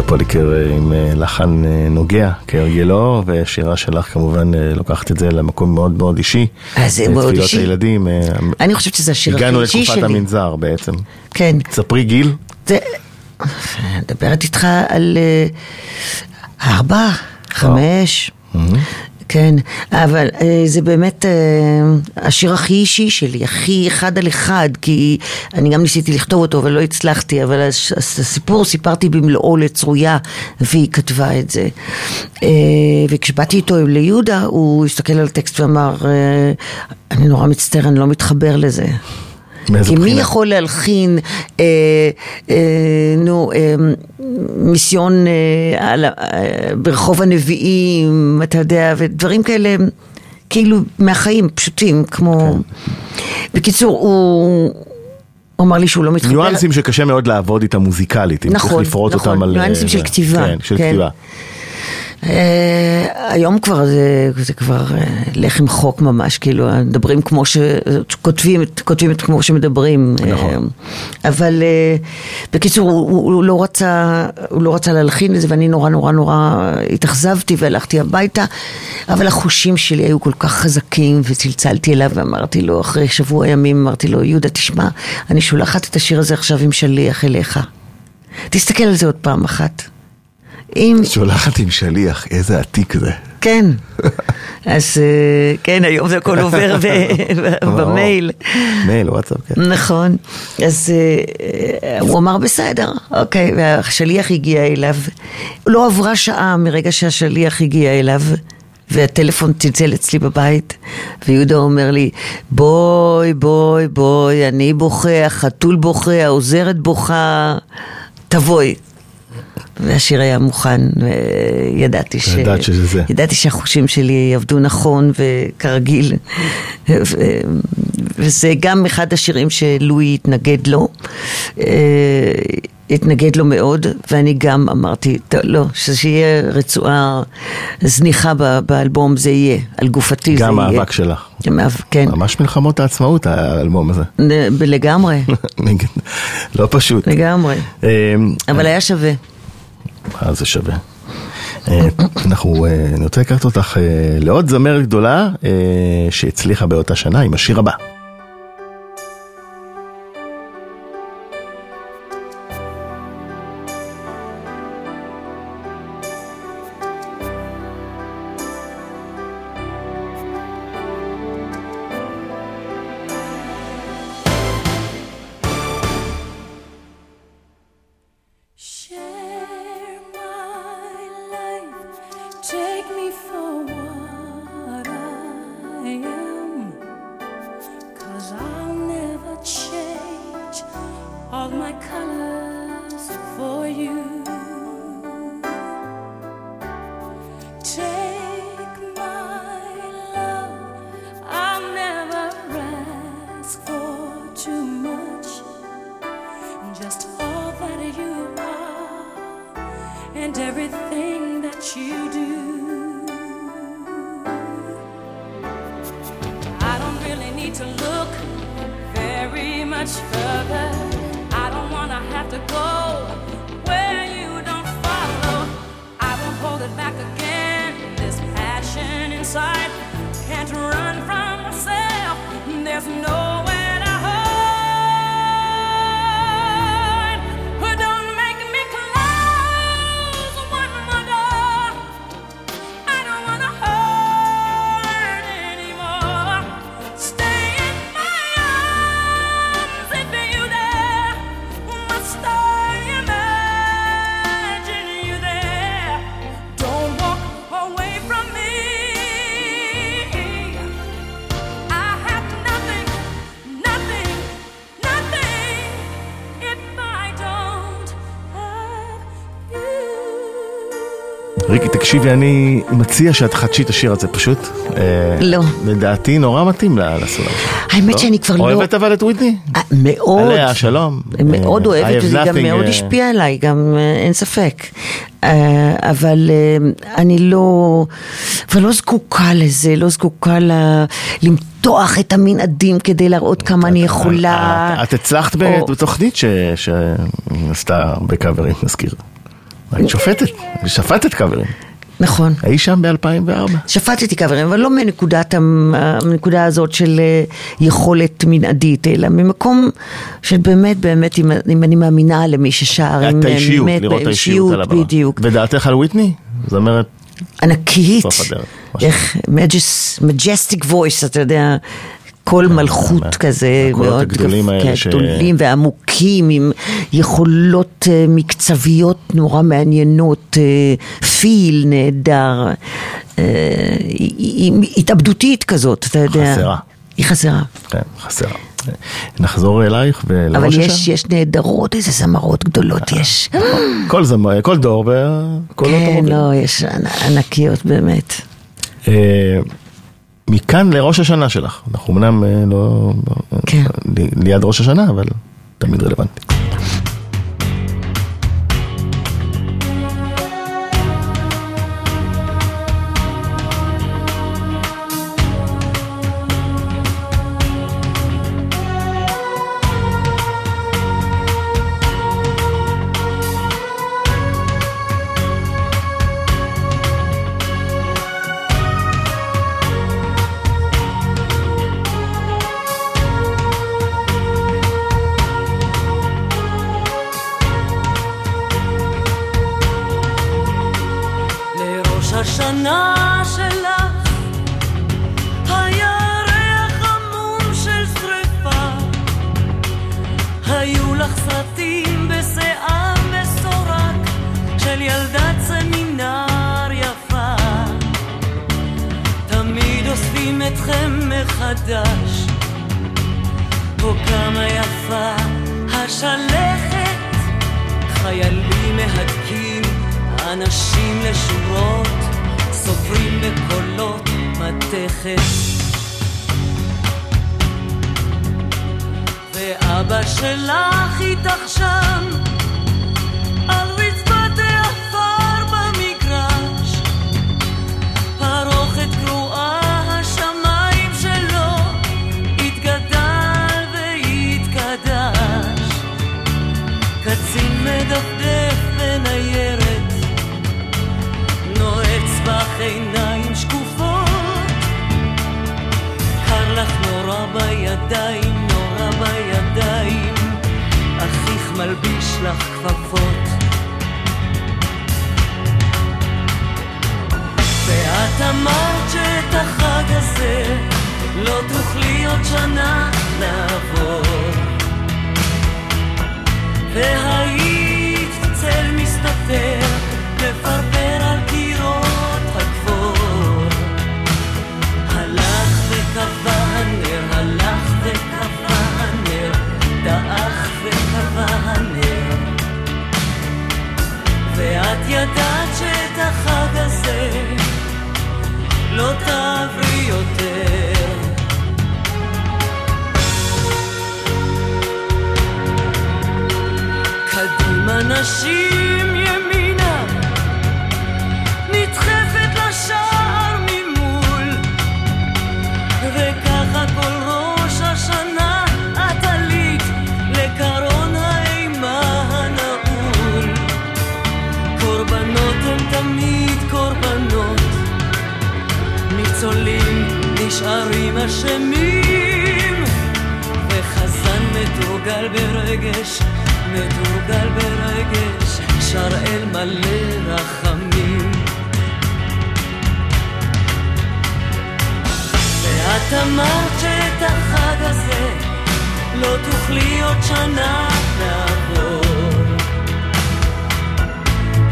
יהודה 0.00 0.08
פוליקר 0.08 0.52
אה, 0.52 0.76
עם 0.76 0.92
אה, 0.92 1.12
לחן 1.14 1.64
אה, 1.64 1.88
נוגע 1.90 2.32
כהרגלו, 2.48 3.22
ושירה 3.26 3.76
שלך 3.76 4.12
כמובן 4.12 4.50
לוקחת 4.54 5.10
את 5.10 5.18
זה 5.18 5.30
למקום 5.30 5.74
מאוד 5.74 5.98
מאוד 5.98 6.18
אישי. 6.18 6.46
אה, 6.76 6.88
זה 6.88 7.08
מאוד 7.08 7.24
תפילות 7.24 7.42
אישי. 7.44 7.58
הילדים. 7.58 8.08
אה, 8.08 8.20
אני 8.60 8.74
חושבת 8.74 8.94
שזה 8.94 9.12
השיר 9.12 9.34
הכי 9.34 9.44
הגענו 9.44 9.62
אישי 9.62 9.80
לתקופת 9.80 9.98
שלי. 10.00 10.06
המנזר 10.06 10.56
בעצם. 10.56 10.92
כן. 11.30 11.56
ספרי 11.70 12.04
גיל. 12.04 12.32
זה... 12.66 12.78
אני 13.80 13.98
מדברת 13.98 14.42
איתך 14.42 14.66
על 14.88 15.18
ארבע, 16.62 17.08
חמש, 17.50 18.30
כן, 19.32 19.54
אבל 19.92 20.28
אה, 20.40 20.62
זה 20.66 20.82
באמת 20.82 21.24
אה, 21.26 21.30
השיר 22.16 22.52
הכי 22.52 22.74
אישי 22.74 23.10
שלי, 23.10 23.44
הכי 23.44 23.88
אחד 23.88 24.18
על 24.18 24.28
אחד, 24.28 24.68
כי 24.82 25.18
אני 25.54 25.70
גם 25.70 25.82
ניסיתי 25.82 26.12
לכתוב 26.12 26.40
אותו 26.40 26.58
אבל 26.58 26.70
לא 26.70 26.80
הצלחתי, 26.80 27.44
אבל 27.44 27.68
הסיפור 27.96 28.64
סיפרתי 28.64 29.08
במלואו 29.08 29.56
לצרויה 29.56 30.18
והיא 30.60 30.88
כתבה 30.92 31.38
את 31.38 31.50
זה. 31.50 31.68
אה, 32.42 32.48
וכשבאתי 33.08 33.56
איתו 33.56 33.86
ליהודה, 33.86 34.42
הוא 34.42 34.86
הסתכל 34.86 35.12
על 35.12 35.26
הטקסט 35.26 35.60
ואמר, 35.60 35.96
אני 37.10 37.28
נורא 37.28 37.46
מצטער, 37.46 37.88
אני 37.88 37.98
לא 37.98 38.06
מתחבר 38.06 38.56
לזה. 38.56 38.86
כי 39.66 39.72
מי 39.72 39.96
בחינה? 39.96 40.20
יכול 40.20 40.46
להלחין, 40.46 41.18
אה, 41.60 41.64
אה, 42.50 43.14
נו, 43.18 43.52
אה, 43.52 43.74
מיסיון 44.56 45.26
אה, 45.26 45.92
על, 45.92 46.04
אה, 46.04 46.10
ברחוב 46.76 47.22
הנביאים, 47.22 48.40
אתה 48.42 48.58
יודע, 48.58 48.94
ודברים 48.96 49.42
כאלה, 49.42 49.76
כאילו 50.50 50.78
מהחיים, 50.98 51.48
פשוטים, 51.54 52.04
כמו... 52.04 52.58
בקיצור, 53.54 53.98
הוא... 53.98 54.74
הוא 55.56 55.66
אמר 55.66 55.78
לי 55.78 55.88
שהוא 55.88 56.04
לא 56.04 56.12
מתחבר. 56.12 56.30
ניואנסים 56.30 56.72
שקשה 56.72 57.04
מאוד 57.04 57.26
לעבוד 57.26 57.62
איתם 57.62 57.82
מוזיקלית, 57.82 58.46
אם 58.46 58.50
צריך 58.50 58.64
נכון, 58.64 58.82
לפרוט 58.82 59.14
נכון, 59.14 59.30
אותם 59.30 59.42
על... 59.42 59.50
ניואנסים 59.50 59.84
אה, 59.86 59.88
של 59.88 60.02
כתיבה, 60.02 60.46
כן, 60.46 60.56
של 60.62 60.76
כן. 60.76 60.88
כתיבה. 60.88 61.08
אה, 62.26 63.32
היום 63.32 63.58
כבר 63.58 63.86
זה, 63.86 64.30
זה 64.36 64.52
כבר 64.52 64.84
אה, 64.94 65.04
לחם 65.34 65.68
חוק 65.68 66.00
ממש, 66.00 66.38
כאילו, 66.38 66.68
מדברים 66.84 67.22
כמו 67.22 67.44
ש... 67.44 67.56
כותבים, 68.22 68.60
כותבים 68.84 69.10
את 69.10 69.22
כמו 69.22 69.42
שמדברים. 69.42 70.16
נכון. 70.32 70.68
אה, 71.24 71.28
אבל 71.28 71.62
בקיצור, 72.52 72.90
הוא, 72.90 73.34
הוא, 73.34 73.44
לא 73.44 73.62
רצה, 73.62 74.26
הוא 74.50 74.62
לא 74.62 74.74
רצה 74.74 74.92
להלחין 74.92 75.34
את 75.34 75.40
זה, 75.40 75.46
ואני 75.50 75.68
נורא 75.68 75.90
נורא 75.90 76.12
נורא 76.12 76.72
התאכזבתי 76.92 77.56
והלכתי 77.58 78.00
הביתה, 78.00 78.44
אבל 79.08 79.26
החושים 79.26 79.76
שלי 79.76 80.02
היו 80.02 80.20
כל 80.20 80.32
כך 80.38 80.52
חזקים, 80.52 81.20
וצלצלתי 81.24 81.92
אליו 81.92 82.10
ואמרתי 82.14 82.62
לו, 82.62 82.80
אחרי 82.80 83.08
שבוע 83.08 83.48
ימים, 83.48 83.82
אמרתי 83.82 84.08
לו, 84.08 84.24
יהודה, 84.24 84.48
תשמע, 84.48 84.88
אני 85.30 85.40
שולחת 85.40 85.88
את 85.90 85.96
השיר 85.96 86.18
הזה 86.18 86.34
עכשיו 86.34 86.58
עם 86.58 86.72
שליח 86.72 87.24
אליך. 87.24 87.60
תסתכל 88.50 88.84
על 88.84 88.94
זה 88.94 89.06
עוד 89.06 89.14
פעם 89.14 89.44
אחת. 89.44 89.89
אם 90.76 91.00
שולחת 91.04 91.58
עם 91.58 91.70
שליח, 91.70 92.26
איזה 92.30 92.60
עתיק 92.60 92.92
זה. 92.96 93.10
כן. 93.40 93.66
אז 94.66 94.98
אה, 94.98 95.56
כן, 95.62 95.84
היום 95.84 96.08
זה 96.08 96.16
הכל 96.16 96.38
עובר 96.38 96.76
במייל. 97.76 98.30
מייל, 98.86 99.10
וואטסאפ, 99.10 99.38
כן. 99.46 99.62
נכון. 99.62 100.16
אז 100.66 100.92
אה, 100.92 101.24
אה, 101.88 102.00
הוא 102.00 102.18
אמר 102.18 102.38
בסדר, 102.38 102.92
אוקיי, 103.10 103.52
והשליח 103.56 104.30
הגיע 104.30 104.66
אליו. 104.66 104.94
לא 105.66 105.86
עברה 105.86 106.16
שעה 106.16 106.56
מרגע 106.56 106.92
שהשליח 106.92 107.60
הגיע 107.60 107.90
אליו. 107.90 108.22
והטלפון 108.92 109.52
צלצל 109.52 109.94
אצלי 109.94 110.18
בבית, 110.18 110.76
ויהודה 111.28 111.56
אומר 111.56 111.90
לי, 111.90 112.10
בואי, 112.50 113.34
בואי, 113.34 113.88
בואי, 113.88 114.48
אני 114.48 114.72
בוכה, 114.72 115.26
החתול 115.26 115.76
בוכה, 115.76 116.24
העוזרת 116.24 116.78
בוכה, 116.78 117.56
תבואי. 118.28 118.74
והשיר 119.80 120.20
היה 120.20 120.38
מוכן, 120.38 120.80
וידעתי 121.76 122.20
ש... 122.20 122.28
ידעת 122.28 122.62
שזה 122.62 122.86
זה. 122.86 123.02
ידעתי 123.08 123.34
שהחושים 123.34 123.88
שלי 123.88 124.34
עבדו 124.34 124.58
נכון 124.58 125.12
וכרגיל. 125.18 126.12
ו- 126.88 127.40
וזה 128.18 128.52
גם 128.60 128.86
אחד 128.86 129.12
השירים 129.12 129.50
שלואי 129.50 130.14
התנגד 130.14 130.66
לו. 130.66 130.88
אה, 131.60 131.66
התנגד 132.90 133.36
לו 133.36 133.44
מאוד, 133.44 133.86
ואני 134.10 134.34
גם 134.38 134.68
אמרתי, 134.68 135.18
"טוב, 135.28 135.40
לא, 135.44 135.64
שיהיה 135.74 136.40
רצועה 136.40 137.22
זניחה 137.80 138.32
באלבום, 138.66 139.16
זה 139.16 139.30
יהיה, 139.30 139.58
על 139.76 139.88
גופתי 139.88 140.36
זה 140.36 140.42
יהיה. 140.44 140.48
גם 140.52 140.58
האבק 140.58 140.92
שלך. 140.92 141.24
כן, 141.90 142.08
ממש 142.08 142.40
מלחמות 142.40 142.80
העצמאות, 142.80 143.26
האלבום 143.26 143.90
הזה. 143.90 144.02
לגמרי, 144.60 145.22
לא 146.58 146.68
פשוט. 146.70 147.06
לגמרי. 147.08 147.54
אה, 147.84 147.88
אבל 148.48 148.66
היה 148.66 148.80
שווה. 148.80 149.12
מה 150.22 150.32
זה 150.32 150.46
שווה? 150.46 150.76
אה, 151.68 151.88
אנחנו, 152.26 152.66
אה, 152.66 152.86
אני 152.94 153.04
רוצה 153.04 153.20
לקחת 153.20 153.44
אותך 153.44 153.76
אה, 153.76 154.18
לעוד 154.20 154.48
זמרת 154.48 154.82
גדולה 154.82 155.28
אה, 155.44 155.50
שהצליחה 156.10 156.66
באותה 156.66 156.96
שנה 156.96 157.20
עם 157.20 157.34
השיר 157.34 157.58
הבא. 157.58 157.72
ריקי, 271.50 271.68
תקשיבי, 271.68 272.10
אני 272.10 272.62
מציע 272.72 273.12
שאת 273.12 273.30
תחדשי 273.30 273.62
את 273.62 273.70
השיר 273.70 273.92
הזה 273.92 274.08
פשוט. 274.08 274.38
אה, 274.76 274.82
לא. 275.20 275.40
לדעתי 275.66 276.18
נורא 276.18 276.44
מתאים 276.44 276.78
לסולם. 276.78 277.28
האמת 277.70 277.98
שאני 277.98 278.18
כבר 278.18 278.36
לא... 278.36 278.42
אוהבת 278.42 278.74
אבל 278.74 278.92
את 278.92 279.02
וויטני? 279.02 279.36
אה, 279.56 279.60
מאוד. 279.72 280.22
עליה 280.22 280.50
השלום. 280.50 281.00
מאוד 281.24 281.66
אה, 281.66 281.72
I 281.72 281.84
אוהבת, 281.84 282.04
וזה 282.04 282.18
גם 282.26 282.42
מאוד 282.42 282.64
השפיע 282.64 283.08
עליי, 283.10 283.38
גם 283.38 283.76
אין 284.04 284.12
ספק. 284.12 284.62
אבל 285.82 286.30
אני 286.96 287.18
לא, 287.18 287.86
כבר 288.48 288.60
לא 288.60 288.72
זקוקה 288.72 289.34
לזה, 289.34 289.76
לא 289.76 289.88
זקוקה 289.88 290.38
ל... 290.38 290.52
למתוח 291.22 291.98
את 291.98 292.12
המנעדים 292.12 292.78
כדי 292.78 293.08
להראות 293.08 293.42
כמה 293.42 293.68
אני 293.68 293.82
יכולה. 293.84 294.76
את- 294.82 294.92
הצלחת 294.94 295.36
בתוכנית 295.68 296.16
שעשתה 296.56 297.94
בקאברים, 298.06 298.54
נזכיר. 298.62 298.90
את 299.74 299.88
שופטת, 299.88 300.26
שפטת 300.66 301.14
קאברים. 301.14 301.46
נכון. 302.00 302.34
היית 302.42 302.60
שם 302.60 302.82
ב-2004. 302.82 303.52
שפטתי 303.66 304.14
קאברים, 304.16 304.46
אבל 304.46 304.60
לא 304.60 304.70
מנקודת 304.70 305.34
הנקודה 305.74 306.44
הזאת 306.44 306.72
של 306.72 307.00
אה, 307.00 307.24
יכולת 307.60 308.24
מנעדית, 308.26 308.86
אלא 308.86 309.08
ממקום 309.08 309.70
של 310.22 310.36
באמת, 310.36 310.76
באמת, 310.76 311.18
אם, 311.18 311.32
אם 311.52 311.64
אני 311.64 311.76
מאמינה 311.76 312.26
למי 312.26 312.52
ששר, 312.52 313.00
את 313.08 313.14
אם 313.14 313.20
האישיות, 313.24 313.68
לראות 313.80 314.02
את 314.02 314.06
האישיות 314.06 314.52
על 314.52 314.62
הבמה. 314.62 314.84
בדיוק. 314.84 315.20
ודעתך 315.22 315.66
על 315.66 315.74
ויטני? 315.74 316.12
זמרת 316.48 316.86
ענקית, 317.42 318.02
סוף 318.02 318.20
הדרך, 318.20 318.44
משהו. 318.74 318.88
איך, 318.88 319.16
majestic 320.00 320.64
voice, 320.64 321.04
אתה 321.04 321.20
יודע, 321.20 321.56
קול 322.24 322.46
מלכות 322.46 323.00
מה- 323.02 323.10
כזה, 323.10 323.70
מאוד 323.76 324.00
הגדולים 324.00 324.48
האלה 324.48 324.62
כן, 324.62 324.76
ש- 324.76 324.86
גדולים 324.86 325.36
ועמוקים, 325.38 326.28
עם 326.30 326.52
יכולות 326.92 327.88
אה, 327.90 328.04
מקצביות 328.08 328.96
נורא 329.14 329.42
מעניינות, 329.42 330.36
אה, 330.40 330.74
פיל 331.06 331.64
נהדר, 331.66 332.48
אה, 333.18 333.24
היא 333.88 334.52
היא 334.52 334.70
התאבדותית 334.76 335.44
כזאת, 335.44 335.86
אתה 335.90 335.98
יודע. 335.98 336.32
חסרה. 336.34 336.56
היא 336.96 337.06
חסרה. 337.06 337.42
כן, 337.70 337.78
חסרה. 338.00 338.30
נחזור 339.20 339.66
אלייך 339.66 340.04
ולראש 340.06 340.54
אבל. 340.54 340.64
יש, 340.64 340.88
יש 340.88 341.06
נהדרות, 341.06 341.74
איזה 341.74 341.90
זמרות 341.90 342.44
גדולות 342.44 342.92
יש. 343.00 343.30
כל 343.88 344.04
זמר, 344.04 344.42
כל 344.42 344.56
דור 344.58 344.84
והקולות 344.86 345.74
כן. 345.74 346.04
לא, 346.04 346.34
יש 346.34 346.62
ענ- 346.64 347.04
ענקיות 347.06 347.64
באמת. 347.66 348.12
אה, 350.30 350.34
מכאן 350.34 350.72
לראש 350.72 351.00
השנה 351.00 351.28
שלך. 351.28 351.60
אנחנו 351.74 351.92
אמנם 351.94 352.24
אה, 352.24 352.44
לא... 352.46 352.92
כן. 353.46 353.64
ל- 353.96 354.24
ליד 354.28 354.44
ראש 354.44 354.60
השנה, 354.60 354.90
אבל 354.90 355.04
תמיד 355.58 355.82
רלוונטי. 355.82 356.20
אשמים. 531.06 532.64
וחזן 533.48 534.22
מתורגל 534.34 535.08
ברגש, 535.08 535.98
מתורגל 536.52 537.28
ברגש, 537.28 538.40
שר 538.60 538.88
אל 539.06 539.24
מלא 539.32 540.14
רחמים. 540.14 541.12
ואת 545.42 545.92
אמרת 546.02 546.60
שאת 546.60 547.02
החג 547.02 547.56
הזה 547.60 548.08
לא 548.94 549.16
תוכלי 549.30 549.82
עוד 549.82 549.96
שנה 550.02 550.68
לעבור. 551.00 551.80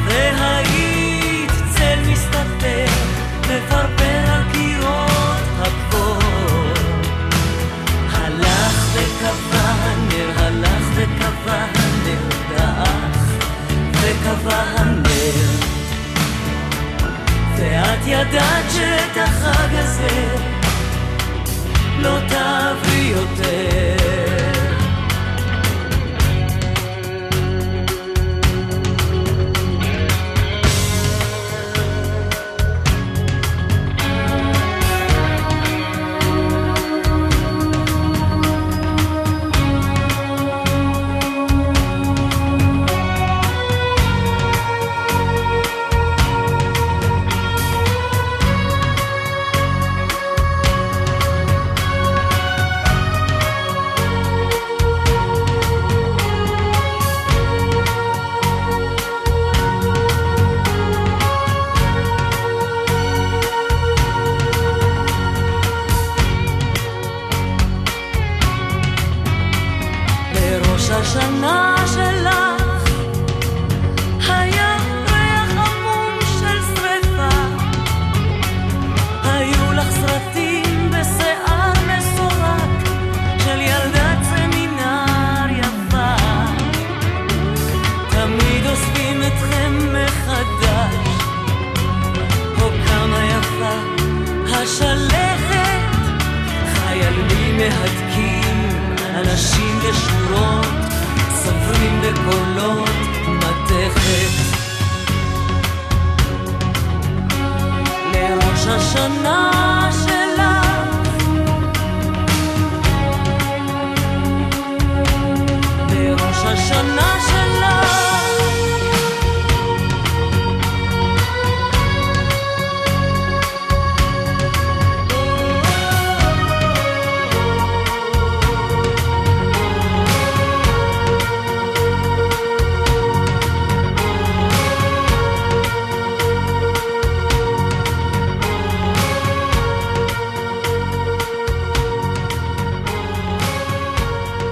והיית 0.05 1.53
צל 1.75 1.99
מסתתר, 2.07 2.87
מפרפר 3.41 3.88
וקבע 13.93 14.62
הנר. 14.76 15.68
ואת 17.57 18.07
ידעת 18.07 18.64
שאת 18.70 19.16
החג 19.16 19.74
הזה 19.74 20.48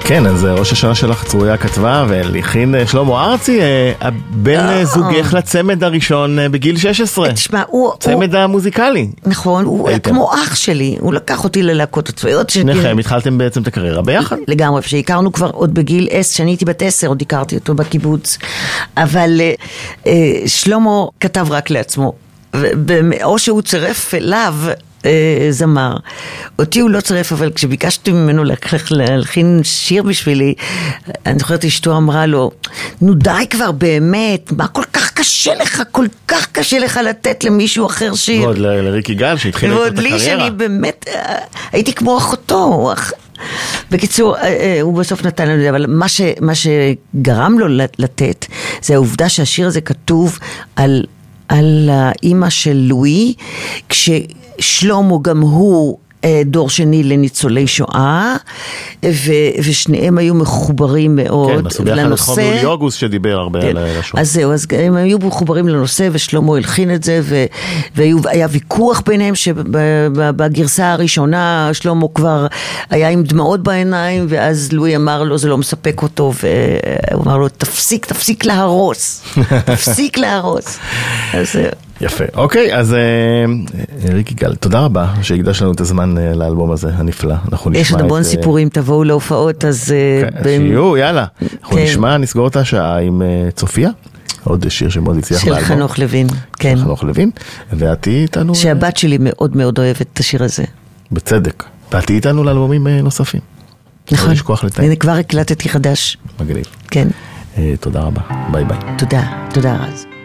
כן, 0.09 0.27
אז 0.27 0.45
אה, 0.45 0.55
ראש 0.55 0.73
השנה 0.73 0.95
שלך 0.95 1.25
צרויה 1.25 1.57
כתבה 1.57 2.05
והלחין 2.09 2.75
אה, 2.75 2.87
שלמה 2.87 3.25
ארצי, 3.25 3.61
אה, 3.61 3.93
בן 4.31 4.59
אה. 4.61 4.85
זוגך 4.85 5.35
לצמד 5.35 5.85
הראשון 5.85 6.39
בגיל 6.51 6.79
16. 6.79 7.33
תשמע, 7.33 7.63
הוא... 7.67 7.87
הוא- 7.89 7.95
צמד 8.01 8.35
המוזיקלי. 8.35 9.09
נכון, 9.27 9.65
הוא 9.65 9.89
היה. 9.89 9.99
כמו 9.99 10.35
אח 10.35 10.55
שלי, 10.55 10.97
הוא 11.01 11.15
לקח 11.15 11.45
אותי 11.45 11.63
ללהקות 11.63 12.09
הצבאיות. 12.09 12.51
שניכם 12.51 12.97
התחלתם 12.99 13.39
בעצם 13.39 13.63
את 13.63 13.67
הקריירה 13.67 14.03
ביחד. 14.03 14.37
לגמרי, 14.49 14.83
שהכרנו 14.83 15.33
כבר 15.33 15.51
עוד 15.51 15.75
בגיל 15.75 16.09
עשר, 16.11 16.35
כשאני 16.35 16.51
הייתי 16.51 16.65
בת 16.65 16.83
עשר, 16.83 17.07
עוד 17.09 17.23
הכרתי 17.23 17.55
אותו 17.57 17.75
בקיבוץ. 17.75 18.39
אבל 18.97 19.41
שלמה 20.47 20.91
כתב 21.21 21.47
רק 21.51 21.71
לעצמו, 21.71 22.13
או 23.25 23.39
שהוא 23.39 23.63
צירף 23.63 24.15
אליו 24.15 24.55
אה, 25.07 25.47
זמר. 25.51 25.97
אותי 26.59 26.81
הוא 26.81 26.91
לא 26.91 27.01
צירף, 27.01 27.33
אבל 27.33 27.51
כשביקשתי 27.55 28.13
ממנו 28.13 28.43
להלחין 28.91 29.61
שיר 29.65 30.03
בשבילי, 30.03 30.55
אני 31.27 31.39
זוכרת 31.39 31.65
אשתו 31.65 31.97
אמרה 31.97 32.27
לו, 32.27 32.51
נו 33.01 33.15
די 33.15 33.31
כבר 33.51 33.73
באמת, 33.73 34.53
מה 34.57 34.67
כל 34.69 34.83
כך 34.93 35.11
קשה 35.13 35.55
לך, 35.55 35.83
כל 35.93 36.07
כך 36.29 36.47
קשה 36.53 36.79
לך 36.79 37.01
לתת 37.09 37.45
למישהו 37.45 37.87
אחר 37.87 38.15
שיר. 38.15 38.43
ועוד 38.43 38.59
ל- 38.59 38.67
לריק 38.67 39.09
יגאל 39.09 39.37
שהתחיל 39.37 39.73
את 39.73 39.77
ועוד 39.77 39.99
לי 39.99 40.09
הקריירה. 40.13 40.41
שאני 40.41 40.51
באמת, 40.51 41.05
אה, 41.15 41.39
הייתי 41.73 41.93
כמו 41.93 42.19
אחותו. 42.19 42.93
בקיצור, 43.91 44.37
אה, 44.37 44.43
אה, 44.43 44.79
הוא 44.83 44.99
בסוף 44.99 45.25
נתן 45.25 45.49
לנו 45.49 45.55
את 45.57 45.61
זה, 45.61 45.71
אבל 45.71 45.87
מה, 45.89 46.09
ש, 46.09 46.21
מה 46.41 46.53
שגרם 46.55 47.59
לו 47.59 47.69
לת- 47.69 47.97
לתת, 47.99 48.47
זה 48.83 48.95
העובדה 48.95 49.29
שהשיר 49.29 49.67
הזה 49.67 49.81
כתוב 49.81 50.39
על, 50.77 51.03
על 51.49 51.89
האימא 51.93 52.51
של 52.51 52.77
לואי, 52.77 53.35
כששלמה 54.59 55.17
גם 55.23 55.41
הוא... 55.41 55.99
אה, 56.27 56.43
דור 56.45 56.71
שני 56.71 57.03
לניצולי 57.03 57.67
שואה, 57.67 58.37
ו, 59.05 59.33
ושניהם 59.59 60.19
היו 60.19 60.35
מחוברים 60.35 61.17
מאוד 61.17 61.73
כן, 61.77 61.85
ביחד 61.85 62.13
את 62.13 62.21
חום 62.21 62.41
יולי 62.41 62.65
אוגוסט 62.65 62.99
שדיבר 62.99 63.35
הרבה 63.35 63.61
כן. 63.61 63.69
על 63.69 63.77
הלשון. 63.77 64.21
אז 64.21 64.33
זהו, 64.33 64.53
אז 64.53 64.67
הם 64.71 64.95
היו 64.95 65.19
מחוברים 65.19 65.69
לנושא 65.69 66.09
ושלמה 66.13 66.57
הלחין 66.57 66.95
את 66.95 67.03
זה 67.03 67.21
ו- 67.23 67.45
והיה 67.95 68.47
ויכוח 68.51 69.03
ביניהם 69.07 69.35
שבגרסה 69.35 70.93
הראשונה 70.93 71.71
שלמה 71.73 72.07
כבר 72.15 72.47
היה 72.91 73.09
עם 73.09 73.23
דמעות 73.23 73.63
בעיניים 73.63 74.27
ואז 74.29 74.73
לואי 74.73 74.97
אמר 74.97 75.23
לו 75.23 75.39
זה 75.39 75.49
לא 75.49 75.59
מספק 75.59 76.03
אותו 76.03 76.33
והוא 76.43 77.25
אמר 77.25 77.37
לו 77.37 77.49
תפסיק, 77.49 78.07
תפסיק 78.07 78.45
להרוס, 78.45 79.23
תפסיק 79.65 80.19
להרוס. 80.19 80.79
אז 81.35 81.53
זהו. 81.53 81.86
יפה. 82.01 82.25
אוקיי, 82.35 82.77
אז 82.77 82.95
אה, 82.95 82.99
אה, 82.99 84.15
ריק 84.15 84.33
יגאל, 84.33 84.55
תודה 84.55 84.81
רבה 84.81 85.15
שהקדש 85.23 85.63
לנו 85.63 85.73
את 85.73 85.81
הזמן 85.81 86.19
אה, 86.19 86.35
לאלבום 86.35 86.71
הזה 86.71 86.91
הנפלא. 86.95 87.35
אנחנו 87.53 87.71
נשמע 87.71 87.81
יש 87.81 87.93
עוד 87.93 88.01
המון 88.01 88.21
את, 88.21 88.27
סיפורים, 88.27 88.69
תבואו 88.69 89.05
להופעות, 89.05 89.65
אז... 89.65 89.95
כן, 90.23 90.43
שיהיו, 90.45 90.97
יאללה. 90.97 91.25
אנחנו 91.63 91.77
כן. 91.77 91.83
נשמע, 91.83 92.17
נסגור 92.17 92.49
את 92.49 92.57
השעה 92.57 92.99
עם 92.99 93.23
צופיה, 93.55 93.91
עוד 94.45 94.69
שיר 94.69 94.89
שמאוד 94.89 95.17
הצליח 95.17 95.41
של 95.41 95.51
באלבום. 95.51 95.69
חנוך 95.69 95.99
לוין, 95.99 96.27
כן. 96.59 96.77
של 96.77 96.85
חנוך 96.85 97.05
לוין, 97.05 97.31
ואת 97.73 98.03
תהיי 98.03 98.23
איתנו, 98.23 98.55
שהבת 98.55 98.97
שלי 98.97 99.17
מאוד 99.21 99.57
מאוד 99.57 99.79
אוהבת 99.79 100.07
את 100.13 100.19
השיר 100.19 100.45
הזה. 100.45 100.65
בצדק, 101.13 101.65
ואת 101.93 102.05
תהיי 102.05 102.17
איתנו 102.17 102.45
לאלבומים 102.45 102.87
נוספים. 102.87 103.41
נכון. 104.13 104.27
לא 104.27 104.33
לשכוח 104.33 104.65
לתאם. 104.65 104.85
הנה 104.85 104.97
כבר 104.97 105.13
הקלטתי 105.13 105.69
חדש. 105.69 106.17
מגניב. 106.41 106.67
כן. 106.91 107.09
תודה 107.81 108.01
רבה, 108.01 108.21
ביי 108.53 108.65
ביי. 108.65 108.79
תודה, 108.99 109.23
תודה 109.55 109.77
רז. 109.77 110.16